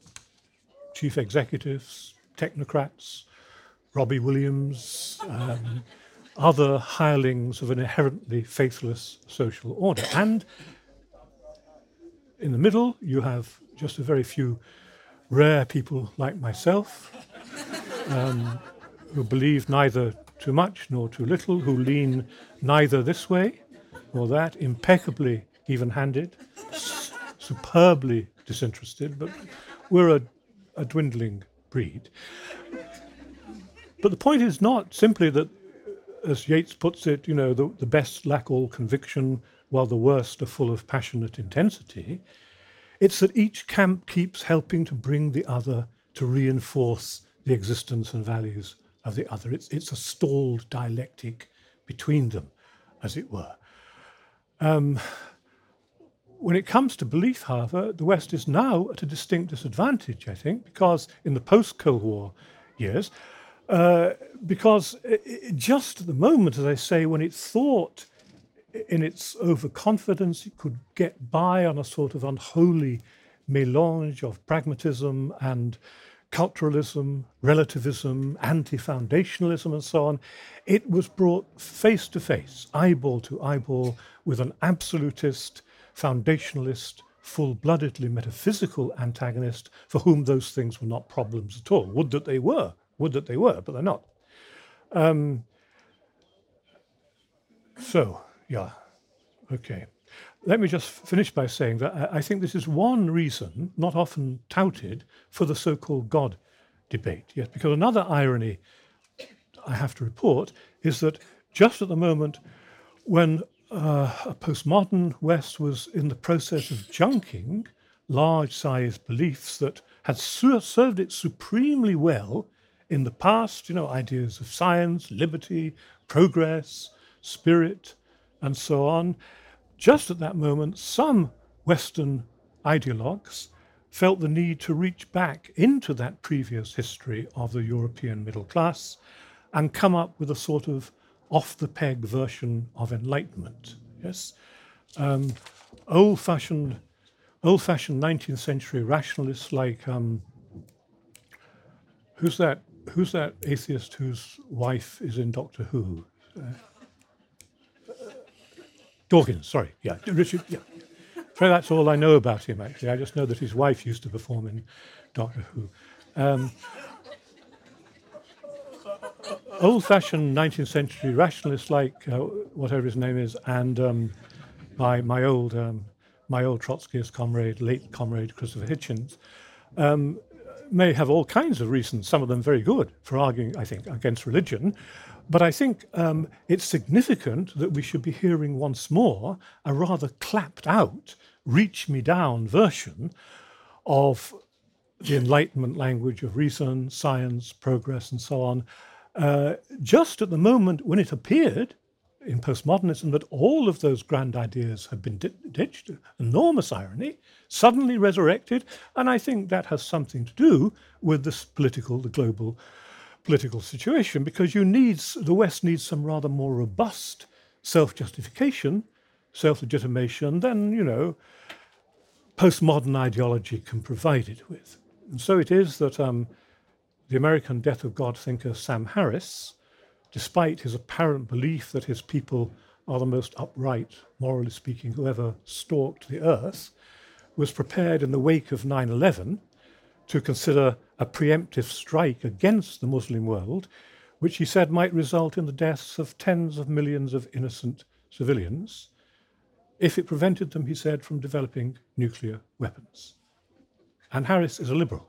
chief 0.94 1.18
executives, 1.18 2.14
technocrats, 2.38 3.24
Robbie 3.94 4.20
Williams, 4.20 5.20
um, 5.28 5.84
other 6.38 6.80
hirelings 6.80 7.62
of 7.62 7.70
an 7.70 7.80
inherently 7.80 8.44
faithless 8.44 9.20
social 9.28 9.74
order. 9.74 10.04
And 10.16 10.46
in 12.40 12.52
the 12.52 12.58
middle, 12.58 12.98
you 13.02 13.22
have 13.22 13.60
just 13.76 14.00
a 14.00 14.04
very 14.04 14.24
few 14.24 14.60
rare 15.30 15.66
people 15.66 16.12
like 16.18 16.38
myself 16.38 17.12
um, 18.10 18.60
who 19.14 19.24
believe 19.24 19.70
neither 19.70 20.14
too 20.40 20.54
much 20.54 20.88
nor 20.90 21.08
too 21.08 21.26
little, 21.26 21.60
who 21.60 21.78
lean 21.78 22.28
neither 22.62 23.02
this 23.02 23.30
way 23.30 23.62
nor 24.14 24.28
that, 24.28 24.56
impeccably 24.58 25.46
even 25.68 25.90
handed, 25.90 26.36
superbly 27.38 28.28
disinterested, 28.46 29.18
but 29.18 29.30
we're 29.90 30.16
a 30.16 30.22
a 30.76 30.86
dwindling 30.86 31.44
breed. 31.70 32.10
But 34.02 34.12
the 34.12 34.18
point 34.18 34.42
is 34.42 34.62
not 34.62 34.94
simply 34.94 35.30
that, 35.30 35.50
as 36.28 36.48
Yeats 36.48 36.74
puts 36.74 37.08
it, 37.08 37.28
you 37.28 37.34
know, 37.34 37.54
the, 37.54 37.70
the 37.80 37.86
best 37.86 38.26
lack 38.26 38.52
all 38.52 38.68
conviction 38.68 39.42
while 39.70 39.86
the 39.86 39.96
worst 39.96 40.42
are 40.42 40.46
full 40.46 40.72
of 40.72 40.86
passionate 40.88 41.40
intensity. 41.40 42.22
It's 43.00 43.20
that 43.20 43.36
each 43.36 43.68
camp 43.68 44.06
keeps 44.06 44.44
helping 44.44 44.86
to 44.86 44.94
bring 44.94 45.32
the 45.32 45.46
other 45.46 45.88
to 46.14 46.26
reinforce 46.26 47.22
the 47.46 47.54
existence 47.54 48.14
and 48.14 48.24
values 48.24 48.76
of 49.04 49.16
the 49.16 49.32
other. 49.34 49.52
It's, 49.52 49.68
it's 49.70 49.92
a 49.92 49.96
stalled 49.96 50.70
dialectic 50.70 51.50
between 51.86 52.30
them, 52.30 52.52
as 53.02 53.18
it 53.18 53.30
were. 53.32 53.56
Um, 54.60 55.00
when 56.44 56.58
it 56.58 56.66
comes 56.66 56.98
to 56.98 57.06
belief, 57.06 57.44
however, 57.44 57.94
the 57.94 58.04
West 58.04 58.34
is 58.34 58.50
now 58.50 58.90
at 58.90 59.02
a 59.02 59.06
distinct 59.06 59.50
disadvantage, 59.50 60.28
I 60.28 60.36
think, 60.36 60.66
because 60.66 61.08
in 61.24 61.36
the 61.36 61.40
post 61.40 61.78
Cold 61.78 62.04
War 62.04 62.34
years, 62.76 63.12
uh, 63.70 64.10
because 64.46 64.98
it, 65.06 65.56
just 65.56 66.02
at 66.02 66.08
the 66.08 66.14
moment, 66.14 66.58
as 66.58 66.66
I 66.66 66.76
say, 66.76 67.06
when 67.06 67.22
it 67.22 67.34
thought 67.34 68.08
in 68.90 69.04
its 69.04 69.38
overconfidence 69.38 70.46
it 70.46 70.58
could 70.58 70.80
get 70.96 71.32
by 71.32 71.66
on 71.66 71.78
a 71.78 71.84
sort 71.86 72.14
of 72.14 72.26
unholy 72.26 73.00
melange 73.48 74.22
of 74.22 74.46
pragmatism 74.46 75.34
and 75.40 75.78
culturalism, 76.30 77.24
relativism, 77.42 78.38
anti 78.42 78.76
foundationalism, 78.76 79.72
and 79.72 79.84
so 79.84 80.08
on, 80.08 80.20
it 80.66 80.90
was 80.90 81.08
brought 81.08 81.46
face 81.62 82.10
to 82.10 82.20
face, 82.20 82.68
eyeball 82.74 83.22
to 83.22 83.42
eyeball, 83.42 83.98
with 84.26 84.42
an 84.42 84.52
absolutist 84.62 85.62
foundationalist 85.96 87.02
full 87.20 87.56
bloodedly 87.56 88.10
metaphysical 88.10 88.94
antagonist 89.00 89.70
for 89.88 90.00
whom 90.00 90.26
those 90.26 90.52
things 90.52 90.82
were 90.82 90.88
not 90.88 91.08
problems 91.08 91.62
at 91.64 91.72
all. 91.72 91.86
Would 91.86 92.12
that 92.12 92.26
they 92.26 92.40
were, 92.40 92.74
would 92.98 93.14
that 93.14 93.26
they 93.26 93.38
were, 93.38 93.62
but 93.62 93.72
they're 93.72 93.82
not. 93.82 94.04
Um, 94.92 95.46
so, 97.80 98.22
yeah, 98.50 98.72
okay. 99.52 99.86
Let 100.46 100.60
me 100.60 100.68
just 100.68 100.90
finish 100.90 101.32
by 101.32 101.48
saying 101.48 101.78
that 101.78 102.14
I 102.14 102.22
think 102.22 102.42
this 102.42 102.56
is 102.56 102.68
one 102.68 103.10
reason, 103.10 103.72
not 103.78 103.96
often 103.96 104.40
touted, 104.50 105.06
for 105.30 105.46
the 105.46 105.56
so 105.56 105.78
called 105.78 106.10
God 106.10 106.36
debate. 106.90 107.32
Yes, 107.36 107.48
because 107.48 107.72
another 107.72 108.06
irony 108.10 108.60
I 109.66 109.76
have 109.76 109.96
to 109.96 110.04
report 110.04 110.52
is 110.82 111.00
that 111.00 111.20
just 111.54 111.82
at 111.82 111.88
the 111.88 111.96
moment 111.96 112.40
when 113.06 113.42
uh, 113.74 114.14
a 114.26 114.36
postmodern 114.36 115.16
West 115.20 115.60
was 115.60 115.88
in 115.88 116.08
the 116.08 116.16
process 116.16 116.70
of 116.70 116.78
junking 116.92 117.66
large 118.08 118.56
sized 118.56 119.06
beliefs 119.08 119.58
that 119.58 119.82
had 120.04 120.18
su- 120.18 120.60
served 120.60 121.00
it 121.00 121.12
supremely 121.12 121.96
well 121.96 122.48
in 122.90 123.04
the 123.04 123.12
past, 123.12 123.70
you 123.70 123.76
know, 123.76 123.88
ideas 123.88 124.40
of 124.40 124.48
science, 124.48 125.10
liberty, 125.10 125.76
progress, 126.08 126.92
spirit, 127.22 127.96
and 128.42 128.56
so 128.56 128.86
on. 128.86 129.16
Just 129.78 130.12
at 130.12 130.20
that 130.20 130.36
moment, 130.36 130.78
some 130.78 131.32
Western 131.64 132.24
ideologues 132.66 133.48
felt 133.90 134.20
the 134.20 134.28
need 134.28 134.60
to 134.60 134.74
reach 134.74 135.12
back 135.12 135.52
into 135.56 135.94
that 135.94 136.22
previous 136.22 136.76
history 136.76 137.28
of 137.36 137.52
the 137.52 137.64
European 137.64 138.24
middle 138.24 138.44
class 138.44 138.98
and 139.54 139.74
come 139.74 139.96
up 139.96 140.20
with 140.20 140.30
a 140.32 140.36
sort 140.36 140.68
of 140.68 140.92
off 141.34 141.58
the 141.58 141.68
peg 141.68 142.06
version 142.06 142.70
of 142.76 142.94
enlightenment. 142.94 143.78
Yes, 144.04 144.34
um, 144.98 145.34
old-fashioned, 145.88 146.80
old-fashioned 147.44 148.02
19th 148.02 148.38
century 148.38 148.84
rationalists 148.84 149.52
like 149.52 149.88
um, 149.88 150.22
who's 152.16 152.38
that? 152.38 152.62
Who's 152.92 153.14
that 153.14 153.34
atheist 153.48 153.96
whose 153.96 154.40
wife 154.50 155.02
is 155.02 155.18
in 155.18 155.32
Doctor 155.32 155.64
Who? 155.64 156.06
Uh, 156.38 156.44
Dawkins, 159.10 159.48
sorry, 159.48 159.74
yeah, 159.82 159.98
Richard, 160.08 160.44
yeah. 160.50 160.60
So 161.36 161.50
that's 161.50 161.72
all 161.72 161.90
I 161.90 161.96
know 161.96 162.14
about 162.14 162.44
him, 162.44 162.62
actually. 162.62 162.90
I 162.90 162.96
just 162.96 163.16
know 163.16 163.26
that 163.26 163.40
his 163.40 163.56
wife 163.56 163.88
used 163.88 164.04
to 164.04 164.10
perform 164.10 164.48
in 164.48 164.64
Doctor 165.16 165.42
Who. 165.54 165.70
Um, 166.16 166.52
old 169.60 169.86
fashioned 169.86 170.36
19th 170.36 170.68
century 170.68 171.14
rationalists 171.14 171.70
like 171.70 172.08
uh, 172.08 172.20
whatever 172.20 172.84
his 172.84 172.96
name 172.96 173.18
is, 173.18 173.38
and 173.46 173.80
um, 173.80 174.12
my, 174.78 175.02
my, 175.02 175.24
old, 175.24 175.56
um, 175.56 175.86
my 176.30 176.44
old 176.44 176.62
Trotskyist 176.62 177.14
comrade, 177.14 177.62
late 177.62 177.92
comrade 177.92 178.36
Christopher 178.36 178.66
Hitchens, 178.66 179.18
um, 179.78 180.20
may 180.72 180.94
have 180.94 181.10
all 181.10 181.26
kinds 181.26 181.62
of 181.62 181.70
reasons, 181.70 182.08
some 182.08 182.22
of 182.22 182.28
them 182.28 182.42
very 182.42 182.62
good, 182.62 182.92
for 183.04 183.18
arguing, 183.18 183.56
I 183.58 183.64
think, 183.64 183.88
against 183.88 184.26
religion. 184.26 184.76
But 185.30 185.42
I 185.42 185.52
think 185.52 185.86
um, 185.94 186.28
it's 186.48 186.66
significant 186.66 187.58
that 187.58 187.72
we 187.72 187.82
should 187.82 188.02
be 188.02 188.12
hearing 188.12 188.58
once 188.58 188.92
more 188.92 189.38
a 189.66 189.74
rather 189.74 190.10
clapped 190.20 190.68
out, 190.68 191.16
reach 191.46 191.88
me 191.88 192.02
down 192.02 192.48
version 192.48 193.12
of 193.86 194.34
the 195.00 195.16
Enlightenment 195.16 195.78
language 195.78 196.24
of 196.24 196.36
reason, 196.36 196.90
science, 196.90 197.54
progress, 197.54 198.12
and 198.12 198.20
so 198.22 198.42
on, 198.42 198.66
uh, 199.16 199.56
just 199.82 200.22
at 200.22 200.30
the 200.30 200.38
moment 200.38 200.86
when 200.86 201.00
it 201.00 201.12
appeared 201.12 201.76
in 202.26 202.40
postmodernism 202.40 203.12
that 203.12 203.24
all 203.30 203.68
of 203.68 203.80
those 203.80 204.02
grand 204.02 204.36
ideas 204.36 204.86
had 204.88 205.02
been 205.02 205.18
ditched, 205.18 205.92
enormous 206.20 206.72
irony, 206.72 207.18
suddenly 207.48 207.98
resurrected, 207.98 208.64
and 208.96 209.10
I 209.10 209.18
think 209.18 209.50
that 209.50 209.66
has 209.68 209.84
something 209.84 210.26
to 210.26 210.34
do 210.34 210.74
with 211.02 211.24
this 211.24 211.44
political, 211.44 212.00
the 212.00 212.10
global 212.10 212.58
political 213.24 213.62
situation, 213.62 214.24
because 214.24 214.56
you 214.56 214.66
need 214.66 215.00
the 215.16 215.34
West 215.34 215.64
needs 215.64 215.84
some 215.84 216.04
rather 216.04 216.30
more 216.30 216.56
robust 216.56 217.26
self-justification, 217.62 218.84
self-legitimation 219.34 220.40
than 220.40 220.72
you 220.72 220.84
know 220.84 221.16
postmodern 222.38 222.96
ideology 222.96 223.60
can 223.60 223.82
provide 223.82 224.28
it 224.28 224.50
with. 224.50 224.78
And 225.12 225.22
so 225.22 225.40
it 225.40 225.52
is 225.52 225.78
that 225.78 226.00
um, 226.00 226.28
the 227.14 227.18
American 227.18 227.62
death 227.62 227.84
of 227.84 227.94
God 227.94 228.18
thinker 228.18 228.56
Sam 228.56 228.88
Harris, 228.88 229.54
despite 230.12 230.62
his 230.62 230.74
apparent 230.74 231.28
belief 231.28 231.72
that 231.72 231.84
his 231.84 232.02
people 232.02 232.52
are 232.88 232.98
the 232.98 233.06
most 233.06 233.36
upright, 233.38 233.92
morally 234.18 234.50
speaking, 234.50 234.94
who 234.94 235.06
ever 235.06 235.36
stalked 235.44 236.08
the 236.08 236.22
earth, 236.22 236.72
was 237.36 237.52
prepared 237.52 238.02
in 238.02 238.10
the 238.10 238.18
wake 238.18 238.52
of 238.52 238.66
9 238.66 238.90
11 238.90 239.40
to 240.08 240.22
consider 240.22 240.76
a 240.98 241.06
preemptive 241.06 241.66
strike 241.66 242.24
against 242.24 242.82
the 242.82 242.88
Muslim 242.88 243.28
world, 243.28 243.68
which 244.18 244.38
he 244.38 244.46
said 244.46 244.72
might 244.72 244.92
result 244.92 245.38
in 245.38 245.46
the 245.46 245.52
deaths 245.52 246.00
of 246.00 246.18
tens 246.18 246.58
of 246.58 246.68
millions 246.68 247.14
of 247.14 247.30
innocent 247.32 247.84
civilians 248.10 248.90
if 249.78 250.00
it 250.00 250.08
prevented 250.08 250.50
them, 250.50 250.66
he 250.66 250.74
said, 250.74 251.04
from 251.04 251.20
developing 251.20 251.78
nuclear 251.96 252.42
weapons. 252.58 253.14
And 254.12 254.26
Harris 254.26 254.60
is 254.60 254.72
a 254.72 254.76
liberal. 254.76 255.08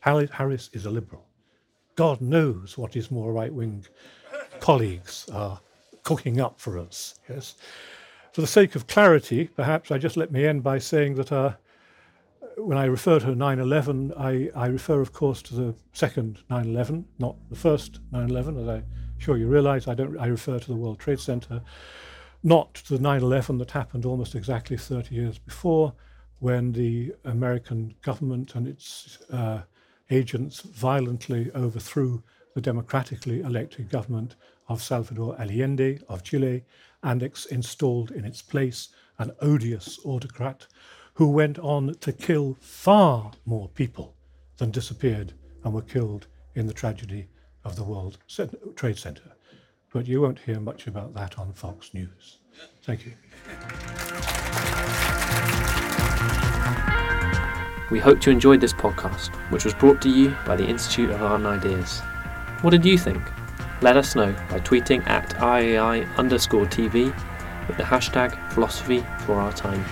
Harris 0.00 0.68
is 0.72 0.84
a 0.84 0.90
liberal. 0.90 1.28
God 1.96 2.20
knows 2.20 2.76
what 2.76 2.94
his 2.94 3.10
more 3.10 3.32
right 3.32 3.52
wing 3.52 3.86
colleagues 4.60 5.28
are 5.32 5.60
cooking 6.02 6.40
up 6.40 6.60
for 6.60 6.78
us. 6.78 7.18
Yes. 7.28 7.54
For 8.32 8.40
the 8.40 8.46
sake 8.46 8.74
of 8.74 8.86
clarity, 8.86 9.48
perhaps 9.48 9.90
I 9.90 9.98
just 9.98 10.16
let 10.16 10.32
me 10.32 10.44
end 10.44 10.62
by 10.62 10.78
saying 10.78 11.14
that 11.16 11.30
uh, 11.30 11.54
when 12.56 12.78
I 12.78 12.86
refer 12.86 13.20
to 13.20 13.34
9 13.34 13.58
11, 13.58 14.12
I, 14.16 14.50
I, 14.54 14.66
refer, 14.66 15.00
of 15.00 15.12
course, 15.12 15.42
to 15.42 15.54
the 15.54 15.74
second 15.92 16.40
9 16.50 16.66
11, 16.66 17.04
not 17.18 17.36
the 17.50 17.56
first 17.56 18.00
9 18.12 18.28
11, 18.28 18.58
as 18.58 18.68
I'm 18.68 18.84
sure 19.18 19.36
you 19.36 19.46
realize. 19.46 19.88
I, 19.88 19.94
don't, 19.94 20.18
I 20.18 20.26
refer 20.26 20.58
to 20.58 20.66
the 20.66 20.76
World 20.76 20.98
Trade 20.98 21.20
Center, 21.20 21.62
not 22.42 22.74
to 22.74 22.96
the 22.96 23.02
9 23.02 23.22
11 23.22 23.58
that 23.58 23.70
happened 23.70 24.04
almost 24.04 24.34
exactly 24.34 24.76
30 24.76 25.14
years 25.14 25.38
before, 25.38 25.94
when 26.40 26.72
the 26.72 27.14
American 27.24 27.94
government 28.02 28.54
and 28.54 28.68
its 28.68 29.18
uh, 29.30 29.62
agents 30.10 30.60
violently 30.60 31.50
overthrew 31.54 32.22
the 32.54 32.60
democratically 32.60 33.40
elected 33.40 33.90
government 33.90 34.36
of 34.68 34.82
Salvador 34.82 35.36
Allende 35.40 35.98
of 36.08 36.22
Chile 36.22 36.64
and 37.02 37.22
ex- 37.22 37.46
installed 37.46 38.10
in 38.10 38.24
its 38.24 38.42
place 38.42 38.88
an 39.18 39.32
odious 39.40 39.98
autocrat 40.04 40.66
who 41.14 41.30
went 41.30 41.58
on 41.58 41.94
to 42.00 42.12
kill 42.12 42.56
far 42.60 43.32
more 43.44 43.68
people 43.68 44.14
than 44.56 44.70
disappeared 44.70 45.32
and 45.62 45.72
were 45.72 45.82
killed 45.82 46.26
in 46.54 46.66
the 46.66 46.72
tragedy 46.72 47.28
of 47.64 47.76
the 47.76 47.84
World 47.84 48.18
Trade 48.76 48.98
Center. 48.98 49.32
But 49.92 50.06
you 50.06 50.20
won't 50.20 50.40
hear 50.40 50.60
much 50.60 50.86
about 50.86 51.14
that 51.14 51.38
on 51.38 51.52
Fox 51.52 51.94
News. 51.94 52.38
Thank 52.82 53.06
you. 53.06 53.12
We 57.90 57.98
hope 57.98 58.24
you 58.24 58.32
enjoyed 58.32 58.60
this 58.60 58.72
podcast, 58.72 59.34
which 59.50 59.64
was 59.64 59.74
brought 59.74 60.00
to 60.02 60.08
you 60.08 60.34
by 60.46 60.56
the 60.56 60.66
Institute 60.66 61.10
of 61.10 61.22
Art 61.22 61.40
and 61.40 61.46
Ideas. 61.46 62.00
What 62.62 62.70
did 62.70 62.84
you 62.84 62.96
think? 62.96 63.22
Let 63.82 63.96
us 63.98 64.14
know 64.14 64.32
by 64.48 64.60
tweeting 64.60 65.06
at 65.06 65.34
IAI 65.36 66.16
underscore 66.16 66.64
TV 66.64 67.14
with 67.68 67.76
the 67.76 67.82
hashtag 67.82 68.52
philosophy 68.52 69.04
for 69.26 69.34
our 69.34 69.52
times. 69.52 69.86